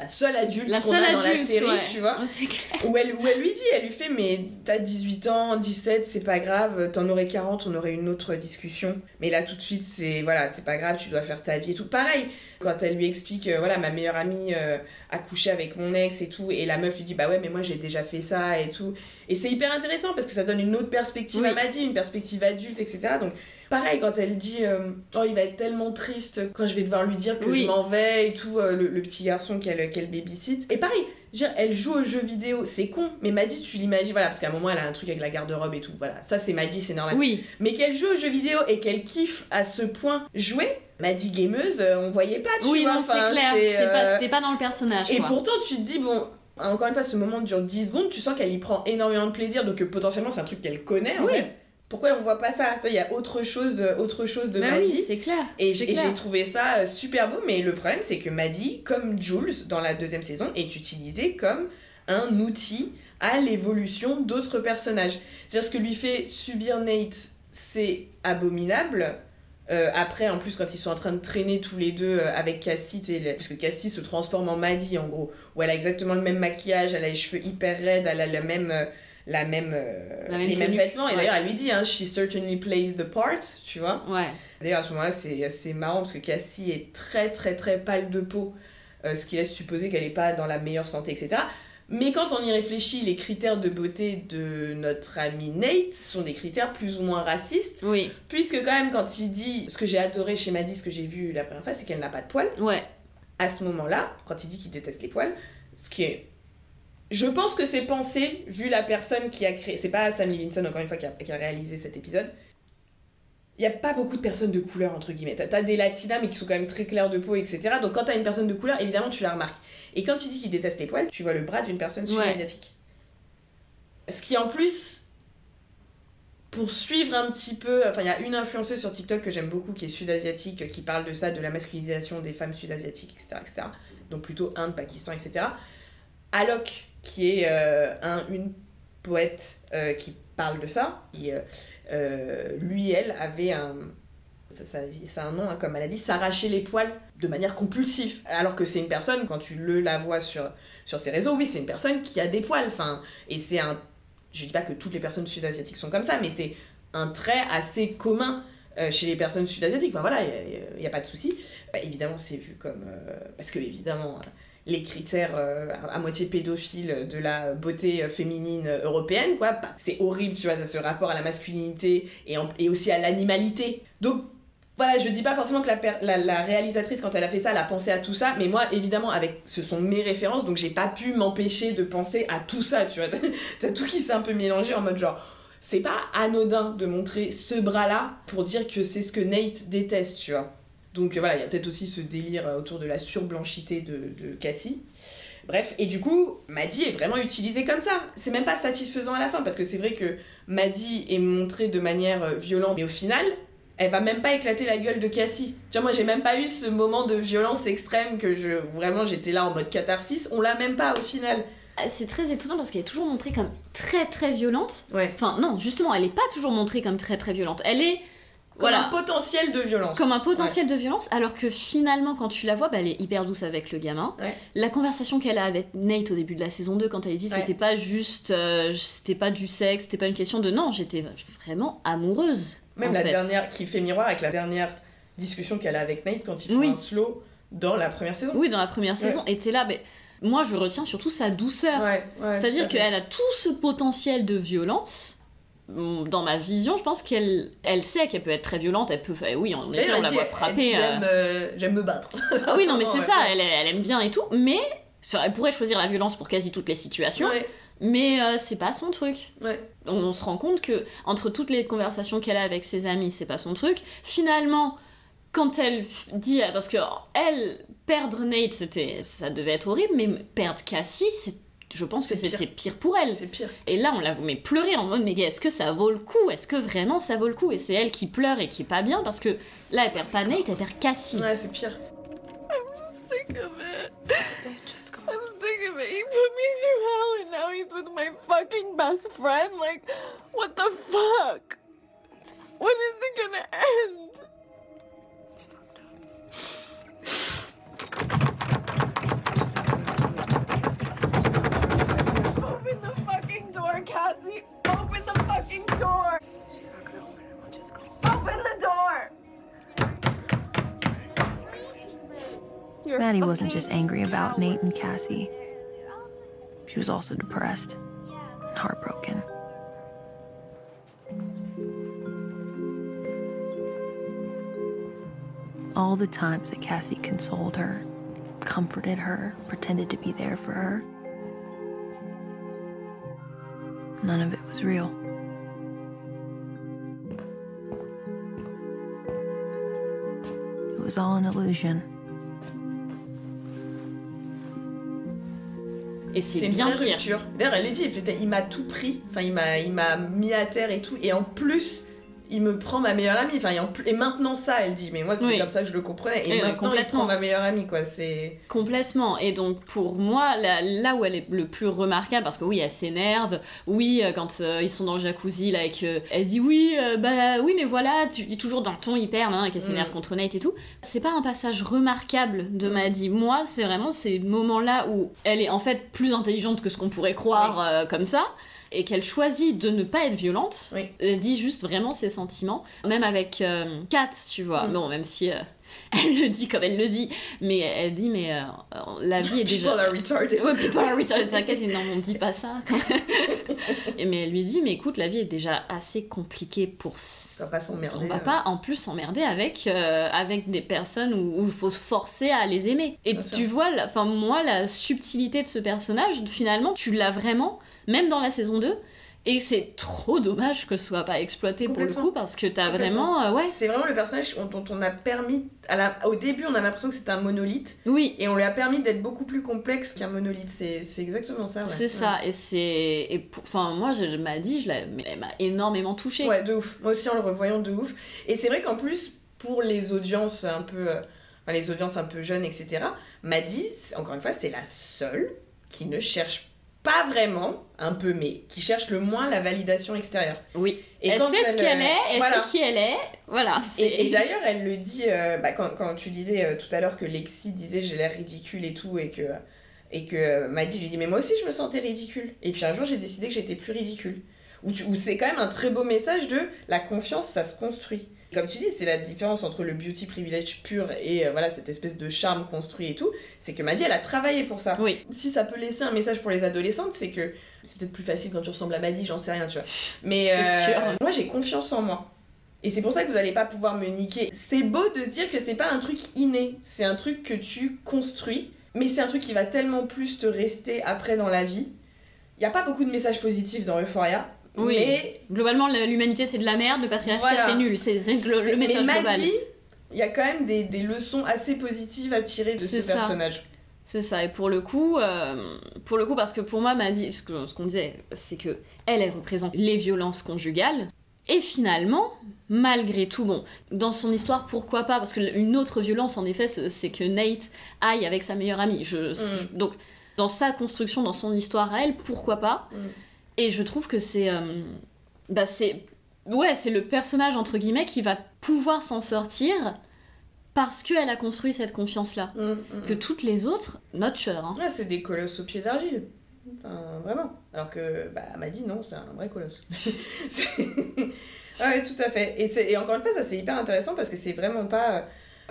[0.00, 1.80] la seule adulte qu'on a dans la série, ouais.
[1.92, 2.90] tu vois, clair.
[2.90, 6.24] où elle, où elle lui dit Elle lui fait Mais t'as 18 ans, 17, c'est
[6.24, 8.98] pas grave, t'en aurais 40, on aurait une autre discussion.
[9.20, 11.72] Mais là, tout de suite, c'est voilà, c'est pas grave, tu dois faire ta vie
[11.72, 11.86] et tout.
[11.86, 12.28] Pareil,
[12.60, 14.78] quand elle lui explique euh, Voilà, ma meilleure amie euh,
[15.10, 17.50] a couché avec mon ex et tout, et la meuf lui dit Bah ouais, mais
[17.50, 18.94] moi j'ai déjà fait ça et tout.
[19.30, 21.48] Et c'est hyper intéressant parce que ça donne une autre perspective Oui.
[21.48, 22.98] à Maddy, une perspective adulte, etc.
[23.20, 23.32] Donc,
[23.70, 27.04] pareil, quand elle dit euh, Oh, il va être tellement triste quand je vais devoir
[27.04, 27.62] lui dire que Oui.
[27.62, 30.66] je m'en vais et tout, euh, le, le petit garçon qu'elle qu'elle babysit.
[30.70, 34.26] Et pareil, dire, elle joue aux jeux vidéo, c'est con, mais Maddy, tu l'imagines, voilà,
[34.26, 36.14] parce qu'à un moment, elle a un truc avec la garde-robe et tout, voilà.
[36.24, 37.14] Ça, c'est Maddy, c'est normal.
[37.16, 40.68] Oui, Mais qu'elle joue aux jeux vidéo et qu'elle kiffe à ce point jouer,
[40.98, 42.94] Maddy gameuse, euh, on voyait pas, tu oui, vois.
[42.94, 43.92] non, c'est clair.
[43.92, 45.08] pas- C'était pas dans le personnage.
[45.12, 45.28] et quoi.
[45.28, 46.26] pourtant, tu te dis, bon,
[46.62, 49.32] encore une fois, ce moment dure 10 secondes, tu sens qu'elle y prend énormément de
[49.32, 51.32] plaisir, donc euh, potentiellement, c'est un truc qu'elle connaît en Oui.
[51.32, 51.54] fait.
[51.88, 52.76] Pourquoi on voit pas ça?
[52.84, 54.92] Il y a autre chose, euh, autre chose de Bah Maddie.
[54.92, 55.44] oui, c'est clair.
[55.58, 59.66] et j'ai trouvé ça euh, super beau, mais le problème, c'est que Maddie, comme Jules
[59.68, 61.68] dans la deuxième saison, est utilisée comme
[62.06, 65.18] un outil à l'évolution d'autres personnages.
[65.48, 69.16] C'est-à-dire ce que lui fait subir Nate, c'est abominable.
[69.70, 72.34] Euh, après, en plus, quand ils sont en train de traîner tous les deux euh,
[72.34, 73.00] avec Cassie,
[73.36, 76.92] puisque Cassie se transforme en Maddie en gros, où elle a exactement le même maquillage,
[76.94, 78.84] elle a les cheveux hyper raides, elle a la même, euh,
[79.28, 79.70] la même,
[80.28, 81.08] La même les mêmes vêtements.
[81.08, 81.18] Et Ouais.
[81.18, 84.02] d'ailleurs, elle lui dit, hein, she certainly plays the part, tu vois.
[84.08, 84.26] Ouais.
[84.60, 88.10] D'ailleurs, à ce moment-là, c'est c'est marrant parce que Cassie est très très très pâle
[88.10, 88.52] de peau,
[89.04, 91.42] euh, ce qui laisse supposer qu'elle n'est pas dans la meilleure santé, etc.
[91.90, 96.32] Mais quand on y réfléchit, les critères de beauté de notre ami Nate sont des
[96.32, 99.98] critères plus ou moins racistes, Oui, puisque quand même quand il dit, ce que j'ai
[99.98, 102.28] adoré chez Maddy, ce que j'ai vu la première fois, c'est qu'elle n'a pas de
[102.28, 102.50] poils.
[102.60, 102.82] ouais.
[103.40, 105.34] À ce moment-là, quand il dit qu'il déteste les poils,
[105.74, 106.26] ce qui est...
[107.10, 109.76] Je pense que c'est pensé, vu la personne qui a créé...
[109.78, 112.30] C'est pas Sam Levinson, encore une fois, qui a, qui a réalisé cet épisode.
[113.60, 115.36] Il n'y a pas beaucoup de personnes de couleur, entre guillemets.
[115.36, 117.74] T'as as des latinas, mais qui sont quand même très clairs de peau, etc.
[117.82, 119.60] Donc quand t'as une personne de couleur, évidemment, tu la remarques.
[119.94, 122.10] Et quand il dit qu'il déteste les poils, tu vois le bras d'une personne Ouais.
[122.24, 122.72] sud-asiatique.
[124.08, 125.02] Ce qui, en plus,
[126.50, 127.86] pour suivre un petit peu...
[127.86, 130.80] Enfin, il y a une influenceuse sur TikTok que j'aime beaucoup, qui est sud-asiatique, qui
[130.80, 133.62] parle de ça, de la masculinisation des femmes sud-asiatiques, etc., etc.
[134.10, 135.44] Donc plutôt Inde, Pakistan, etc.
[136.32, 138.54] Alok, qui est euh, un, une
[139.02, 141.40] poète euh, qui parle de ça, qui, euh,
[141.92, 143.76] euh, lui, elle, avait un...
[144.48, 148.22] C'est un nom hein, comme maladie, s'arracher les poils de manière compulsive.
[148.26, 150.50] Alors que c'est une personne, quand tu le la vois sur,
[150.84, 152.66] sur ses réseaux, oui, c'est une personne qui a des poils.
[152.66, 153.78] Enfin, et c'est un...
[154.32, 156.56] Je dis pas que toutes les personnes sud-asiatiques sont comme ça, mais c'est
[156.94, 158.42] un trait assez commun
[158.76, 159.90] euh, chez les personnes sud-asiatiques.
[159.90, 161.38] Enfin voilà, il n'y a, pas de souci.
[161.72, 162.86] Bah, évidemment, c'est vu comme...
[163.36, 164.18] parce que, évidemment...
[164.66, 169.52] les critères euh, à moitié pédophiles de la beauté euh, féminine européenne, quoi.
[169.52, 173.82] Bah, c'est horrible, tu vois, ce rapport à la masculinité et, aussi à l'animalité.
[174.00, 174.24] Donc,
[174.76, 177.64] voilà, je dis pas forcément que la réalisatrice, quand elle a fait ça, elle a
[177.64, 180.88] pensé à tout ça, mais moi, évidemment, avec ce sont mes références, donc j'ai pas
[180.88, 183.10] pu m'empêcher de penser à tout ça, tu vois.
[183.60, 185.20] T'as tout qui s'est un peu mélangé en mode genre,
[185.60, 190.18] c'est pas anodin de montrer ce bras-là pour dire que c'est ce que Nate déteste,
[190.18, 190.50] tu vois.
[190.94, 193.80] Donc euh, voilà, il y a peut-être aussi ce délire euh, autour de la surblanchité
[193.80, 194.82] de, de Cassie.
[195.46, 198.02] Bref, et du coup, Maddy est vraiment utilisée comme ça.
[198.14, 200.16] C'est même pas satisfaisant à la fin, parce que c'est vrai que
[200.46, 203.24] Maddy est montrée de manière euh, violente, mais au final,
[203.76, 205.54] elle va même pas éclater la gueule de Cassie.
[205.70, 208.60] Tu vois, moi j'ai même pas eu ce moment de violence extrême que je.
[208.74, 210.28] Vraiment, j'étais là en mode catharsis.
[210.32, 211.42] On l'a même pas au final.
[211.88, 214.86] c'est très étonnant parce qu'elle est toujours montrée comme très très violente.
[214.92, 215.10] Ouais.
[215.14, 217.62] Enfin, non, justement, elle est pas toujours montrée comme très très violente.
[217.64, 218.00] Elle est.
[218.60, 218.86] Comme voilà.
[218.86, 219.96] un potentiel de violence.
[219.98, 223.00] Comme un potentiel de violence, alors que finalement, quand tu la vois, bah, elle est
[223.00, 224.14] hyper douce avec le gamin.
[224.20, 224.34] Ouais.
[224.54, 227.28] La conversation qu'elle a avec Nate au début de la saison 2, quand elle dit
[227.28, 231.04] c'était pas juste, euh, c'était pas du sexe, c'était pas une question de non, j'étais
[231.44, 232.58] vraiment amoureuse.
[232.76, 233.10] Même la fait.
[233.10, 234.74] dernière qui fait miroir avec la dernière
[235.18, 236.68] discussion qu'elle a avec Nate quand il fait Oui.
[236.68, 238.32] un slow dans la première saison.
[238.36, 239.82] Oui, dans la première saison, était là, mais
[240.22, 241.80] moi je retiens surtout sa douceur.
[241.82, 245.19] Ouais, ouais, C'est-à-dire qu'elle a tout ce potentiel de violence.
[245.76, 248.90] Dans ma vision, je pense qu'elle elle sait qu'elle peut être très violente.
[248.90, 250.72] Elle peut, oui, en effet, Elle on la voit frapper.
[250.76, 252.10] euh, J'aime euh, me battre.
[252.46, 253.32] Ah oui, non, mais c'est Ouais, ça, ouais.
[253.32, 254.58] elle, elle aime bien et tout, mais
[255.22, 257.48] elle pourrait choisir la violence pour quasi toutes les situations, Ouais,
[257.80, 259.16] mais euh, c'est pas son truc.
[259.86, 263.10] On, on se rend compte que entre toutes les conversations qu'elle a avec ses amis,
[263.12, 263.78] c'est pas son truc.
[264.02, 264.76] Finalement,
[265.32, 266.78] quand elle dit, parce que
[267.14, 271.36] elle perdre Nate, c'était, ça devait être horrible, mais perdre Cassie, c'est,
[271.72, 272.30] je pense que pire.
[272.30, 273.14] c'était pire pour elle.
[273.14, 273.48] C'est pire.
[273.66, 276.30] Et là, on la met pleurer en mode, mais est-ce que ça vaut le coup?
[276.30, 277.52] Est-ce que vraiment ça vaut le coup?
[277.52, 279.36] Et c'est elle qui pleure et qui est pas bien parce que
[279.70, 281.18] là, elle perd pas Nate, elle perd Cassie.
[281.18, 281.78] Ouais, c'est pire.
[283.10, 283.92] sick of it.
[285.08, 285.88] I'm sick of it.
[285.88, 289.52] He put me through hell and now he's with my fucking best friend.
[289.58, 289.88] Like,
[290.32, 291.58] what the fuck?
[292.58, 294.10] When is it gonna end?
[297.02, 297.29] Open
[305.50, 306.20] fucking door.
[308.04, 309.10] Open the door.
[312.98, 314.38] Maddie wasn't just angry about.
[314.38, 315.30] Nate and Cassie.
[316.66, 317.76] She was also depressed
[318.46, 319.22] and heartbroken.
[325.76, 327.84] All the times that Cassie consoled her,
[328.40, 330.84] comforted her, pretended to be there for her,
[334.02, 334.99] none of it was real.
[340.80, 341.82] It was all an illusion.
[346.14, 346.80] Et C'est bien pire.
[346.80, 347.20] rupture.
[347.38, 347.88] D'ailleurs, elle le dit,
[348.20, 349.02] il, m'a tout pris.
[349.10, 350.96] Enfin, il m'a, il m'a mis à terre et tout.
[351.02, 351.84] Et en plus,
[352.30, 353.34] il me prend ma meilleure amie.
[353.36, 354.90] Enfin, et, et maintenant ça, elle dit.
[354.92, 355.38] Mais moi, c'est Oui.
[355.38, 356.22] comme ça que je le comprenais.
[356.28, 357.84] Et oui, maintenant, il prend ma meilleure amie, quoi.
[357.84, 358.38] C'est.
[358.48, 359.18] Complètement.
[359.18, 362.58] Et donc, pour moi, là, là où elle est le plus remarquable, parce que oui,
[362.60, 366.24] elle s'énerve, oui, euh, quand euh, ils sont dans le jacuzzi, là, et que elle
[366.24, 369.62] dit oui, euh, bah oui, mais voilà, tu dis toujours d'un ton hyper, hein, qu'elle
[369.62, 369.92] s'énerve Mm.
[369.92, 370.54] contre Nate et tout.
[370.82, 373.08] C'est pas un passage remarquable de Maddie.
[373.10, 376.88] Moi, c'est vraiment ces moments-là où elle est en fait plus intelligente que ce qu'on
[376.88, 378.22] pourrait croire euh, comme ça.
[378.72, 380.82] Et qu'elle choisit de ne pas être violente, Oui.
[381.00, 382.62] elle dit juste vraiment ses sentiments.
[382.86, 384.68] Même avec euh, Kat, tu vois.
[384.68, 384.72] Mm.
[384.72, 385.34] Bon, même si euh,
[385.92, 387.08] elle le dit comme elle le dit,
[387.40, 388.42] mais elle dit, mais euh,
[389.00, 389.70] la vie est déjà.
[389.70, 390.40] People are retarded.
[390.40, 392.56] Ouais, people are retarded, t'inquiète, non, on dit pas ça.
[394.06, 396.94] Mais elle lui dit, mais écoute, la vie est déjà assez compliquée pour.
[397.40, 398.04] On va pas s'emmerder.
[398.04, 401.78] On va pas en plus s'emmerder avec, euh, avec des personnes où il faut se
[401.78, 402.96] forcer à les aimer.
[403.04, 403.48] Et Bien tu sûr.
[403.50, 407.58] vois, enfin moi, la subtilité de ce personnage, finalement, tu l'as vraiment,
[407.88, 408.74] même dans la saison 2.
[409.26, 412.70] Et c'est trop dommage que ce soit pas exploité pour le coup, parce que t'as
[412.70, 413.22] vraiment.
[413.22, 413.42] euh, ouais.
[413.52, 415.46] C'est vraiment le personnage dont on a permis.
[415.68, 415.98] À la...
[416.06, 417.76] Au début, on a l'impression que c'était un monolithe.
[417.84, 420.48] Oui, Et on lui a permis d'être beaucoup plus complexe qu'un monolithe.
[420.48, 421.68] C'est, exactement ça, ouais.
[421.68, 422.24] c'est ça.
[422.24, 423.26] Et c'est.
[423.30, 426.26] pour- Enfin, moi, je m'a dit, je elle m'a énormément touchée.
[426.26, 426.78] Ouais, de ouf.
[426.80, 427.94] Moi aussi, en le revoyant, de ouf.
[428.26, 430.88] Et c'est vrai qu'en plus, pour les audiences un peu.
[430.88, 431.00] euh,
[431.42, 432.84] enfin, les audiences un peu jeunes, etc.,
[433.22, 433.66] Maddy,
[433.98, 435.30] encore une fois, c'est la seule
[435.68, 436.49] qui ne cherche
[436.82, 440.40] pas vraiment, un peu, mais qui cherche le moins la validation extérieure.
[440.54, 440.80] Oui.
[441.02, 442.42] Et elle sait ce elle, qu'elle euh, est, elle voilà.
[442.42, 442.96] sait qui elle est.
[443.26, 443.62] Voilà.
[443.78, 446.80] Et, et d'ailleurs, elle le dit, euh, bah, quand, quand tu disais euh, tout à
[446.80, 449.22] l'heure que Lexi disait j'ai l'air ridicule et tout, et que,
[449.92, 452.34] et que Maddy lui dit mais moi aussi je me sentais ridicule.
[452.42, 454.22] Et puis un jour j'ai décidé que j'étais plus ridicule.
[454.62, 457.58] Où, tu- où c'est quand même un très beau message de la confiance, ça se
[457.58, 458.08] construit.
[458.32, 461.68] Comme tu dis, c'est la différence entre le beauty privilege pur et euh, voilà cette
[461.68, 463.10] espèce de charme construit et tout.
[463.40, 464.76] C'est que Maddy, elle a travaillé pour ça.
[464.80, 465.04] Oui.
[465.10, 467.32] Si ça peut laisser un message pour les adolescentes, c'est que
[467.64, 469.66] c'est peut-être plus facile quand tu ressembles à Maddy, j'en sais rien, tu vois.
[470.04, 470.96] Mais C'est euh, sûr.
[471.00, 472.10] moi j'ai confiance en moi.
[472.62, 474.28] Et c'est pour ça que vous allez pas pouvoir me niquer.
[474.32, 477.34] C'est beau de se dire que c'est pas un truc inné, c'est un truc que
[477.34, 481.42] tu construis, mais c'est un truc qui va tellement plus te rester après dans la
[481.44, 481.68] vie.
[482.38, 484.28] Il y a pas beaucoup de messages positifs dans Euphoria,
[484.66, 484.74] Oui.
[484.78, 487.46] mais Globalement, l'humanité c'est de la merde, le patriarcat Voilà.
[487.46, 487.76] c'est nul.
[487.78, 489.20] C'est le, le message mais global.
[489.92, 492.94] Il y a quand même des, des leçons assez positives à tirer de ce ça.
[492.94, 493.44] personnage.
[493.84, 494.22] C'est ça.
[494.22, 497.64] Et pour le coup, euh, pour le coup, parce que pour moi, Maddy, ce qu'on
[497.64, 500.86] disait, c'est que elle, elle représente les violences conjugales.
[501.28, 502.12] Et finalement,
[502.48, 504.98] malgré tout, bon, dans son histoire, pourquoi pas?
[504.98, 507.50] Parce qu'une autre violence, en effet, c'est c'est que Nate
[507.80, 508.84] aille avec sa meilleure amie.
[508.84, 509.14] Je, Mm.
[509.14, 509.72] je- donc,
[510.16, 512.68] dans sa construction, dans son histoire à elle, pourquoi pas?
[512.72, 512.76] Mm.
[513.40, 514.28] Et je trouve que c'est.
[514.30, 514.62] euh,
[515.28, 515.82] bah, c'est.
[516.26, 519.54] Ouais, c'est le personnage, entre guillemets, qui va pouvoir s'en sortir
[520.52, 522.32] parce qu'elle a construit cette confiance-là.
[522.36, 524.36] Mm, mm, Que toutes les autres, not sure.
[524.44, 524.54] Hein.
[524.58, 526.04] Ouais, c'est des colosses au pied d'argile.
[526.58, 527.32] Enfin, vraiment.
[527.54, 529.66] Alors que, bah, elle m'a dit non, c'est un vrai colosse.
[530.28, 530.58] C'est-
[531.60, 532.34] ouais, tout à fait.
[532.38, 534.98] Et, c'est- et encore une fois, ça c'est hyper intéressant parce que c'est vraiment pas
[534.98, 535.02] euh,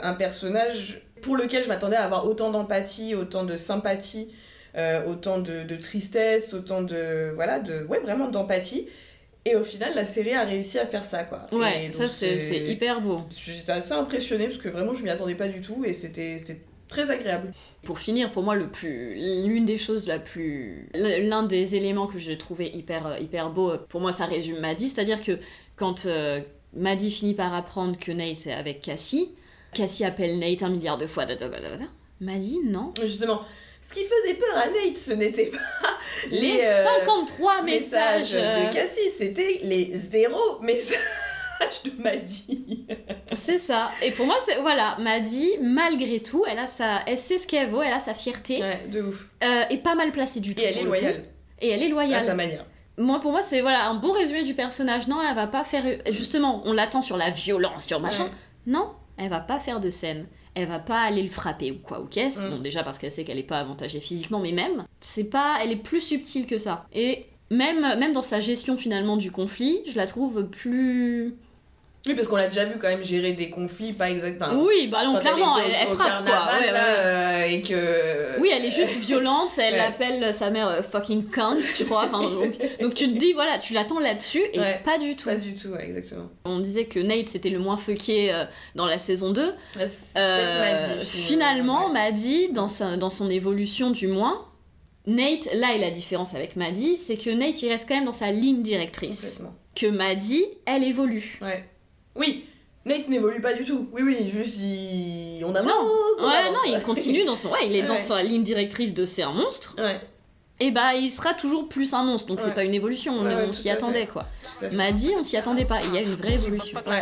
[0.02, 4.34] un personnage pour lequel je m'attendais à avoir autant d'empathie, autant de sympathie,
[4.76, 7.32] euh, autant de, de tristesse, autant de.
[7.36, 7.86] Voilà, de.
[7.86, 8.88] Ouais, vraiment d'empathie.
[9.46, 11.48] Et au final, la série a réussi à faire ça, quoi.
[11.52, 13.22] Ouais, Et ça c'est hyper beau.
[13.36, 16.38] J'étais assez impressionnée parce que vraiment, je m'y attendais pas du tout et c'était
[16.90, 17.54] très agréable.
[17.84, 22.20] Pour finir, pour moi, le plus, l'une des choses la plus, l'un des éléments que
[22.20, 25.40] j'ai trouvé hyper, hyper beau, pour moi, ça résume Maddie, c'est-à-dire que
[25.78, 26.42] quand euh,
[26.74, 29.32] Maddie finit par apprendre que Nate est avec Cassie,
[29.74, 31.58] Cassie appelle Nate un milliard de fois, da, da, da.
[32.20, 32.90] Maddie, non?
[33.02, 33.42] Justement,
[33.90, 35.58] ce qui faisait peur à Nate, ce n'était pas
[36.32, 38.32] les, Les euh, 53 messages.
[38.34, 41.00] de Cassie, c'était les zéro messages
[41.86, 42.86] de Maddie.
[43.34, 43.90] C'est ça.
[44.04, 47.70] Et pour moi, c'est voilà, Maddie, malgré tout, elle a sa, elle sait ce qu'elle
[47.70, 49.28] vaut, elle a sa fierté, Ouais, de ouf.
[49.44, 50.62] euh, et pas mal placée du tout.
[50.62, 51.24] Et elle est loyale
[51.62, 52.24] Et elle est à loyale.
[52.24, 52.66] sa manière.
[52.98, 55.08] Moi, pour moi, c'est voilà un bon résumé du personnage.
[55.08, 55.84] Non, elle va pas faire.
[56.12, 58.26] Justement, on l'attend sur la violence, sur machin.
[58.26, 58.30] Ouais.
[58.68, 60.28] Non, elle va pas faire de scène.
[60.56, 62.45] Elle va pas aller le frapper ou quoi ou qu'est-ce.
[62.45, 62.50] Mm.
[62.50, 65.60] Bon, déjà parce qu'elle sait qu'elle est pas avantagée physiquement, mais même, c'est pas.
[65.64, 66.86] Elle est plus subtile que ça.
[66.93, 71.36] Et même, même dans sa gestion finalement du conflit, je la trouve plus.
[72.08, 74.54] Oui, parce qu'on l'a déjà vu quand même gérer des conflits, pas exactement.
[74.64, 76.58] Oui, bah non, clairement, elle, elle, frappe quoi.
[76.60, 78.39] Ouais, là, euh, et que.
[78.39, 79.80] Oui, elle est juste violente, elle Ouais.
[79.82, 81.84] appelle sa mère euh, fucking cunt, tu.
[81.91, 85.26] Enfin, donc, donc tu te dis, voilà, tu l'attends là-dessus, et pas du tout.
[85.26, 86.30] Pas du tout, exactement.
[86.45, 88.45] On disait que Nate c'était le moins fucké euh,
[88.76, 89.43] dans la saison 2.
[89.45, 91.89] Ouais, c'est Euh, Maddie, finalement.
[91.89, 94.45] Maddie, dans, sa- dans son évolution du moins,
[95.06, 98.12] Nate, là est la différence avec Maddie, c'est que Nate il reste quand même dans
[98.14, 99.43] sa ligne directrice.
[99.76, 101.39] Que Maddie, elle évolue.
[101.41, 101.66] Ouais.
[102.16, 102.45] Oui,
[102.86, 103.89] Nate n'évolue pas du tout.
[103.91, 105.43] Oui, oui, juste il...
[105.45, 105.68] on avance.
[105.72, 105.89] Non,
[106.20, 106.53] on ouais, avance.
[106.53, 107.49] non, il continue dans son.
[107.49, 110.01] Ouais, il est dans sa ligne directrice de c'est un monstre, Ouais,
[110.62, 112.53] et bah il sera toujours plus un monstre, donc c'est Ouais.
[112.53, 114.07] pas une évolution, on, on s'y attendait fait.
[114.07, 114.26] quoi.
[114.60, 114.72] fait.
[114.72, 116.78] Maddie, on s'y attendait pas, il y a une vraie évolution.
[116.86, 117.01] Ouais.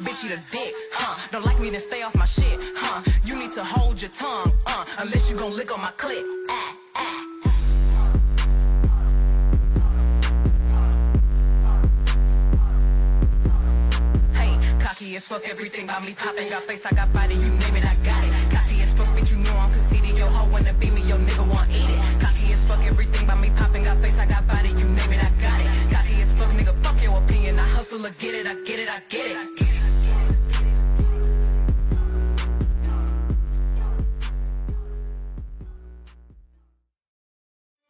[0.00, 1.16] Bitch, you the dick, huh?
[1.32, 3.02] Don't like me, then stay off my shit, huh?
[3.24, 4.47] You need to hold your tongue,
[4.98, 6.24] unless you gon' lick on my clit.
[6.48, 7.24] Ah, ah.
[14.34, 16.48] Hey, cocky as fuck, everything about me popping.
[16.48, 18.32] Got face, I got body, you name it, I got it.
[18.50, 20.18] Cocky as fuck, bitch, you know I'm conceited.
[20.18, 22.20] Yo, hoe wanna be me, yo, nigga want eat it.
[22.20, 23.84] Cocky as fuck, everything about me popping.
[23.84, 25.94] Got face, I got body, you name it, I got it.
[25.94, 27.58] Cocky as fuck, nigga, fuck your opinion.
[27.58, 29.68] I hustle or get it, I get it, I get it.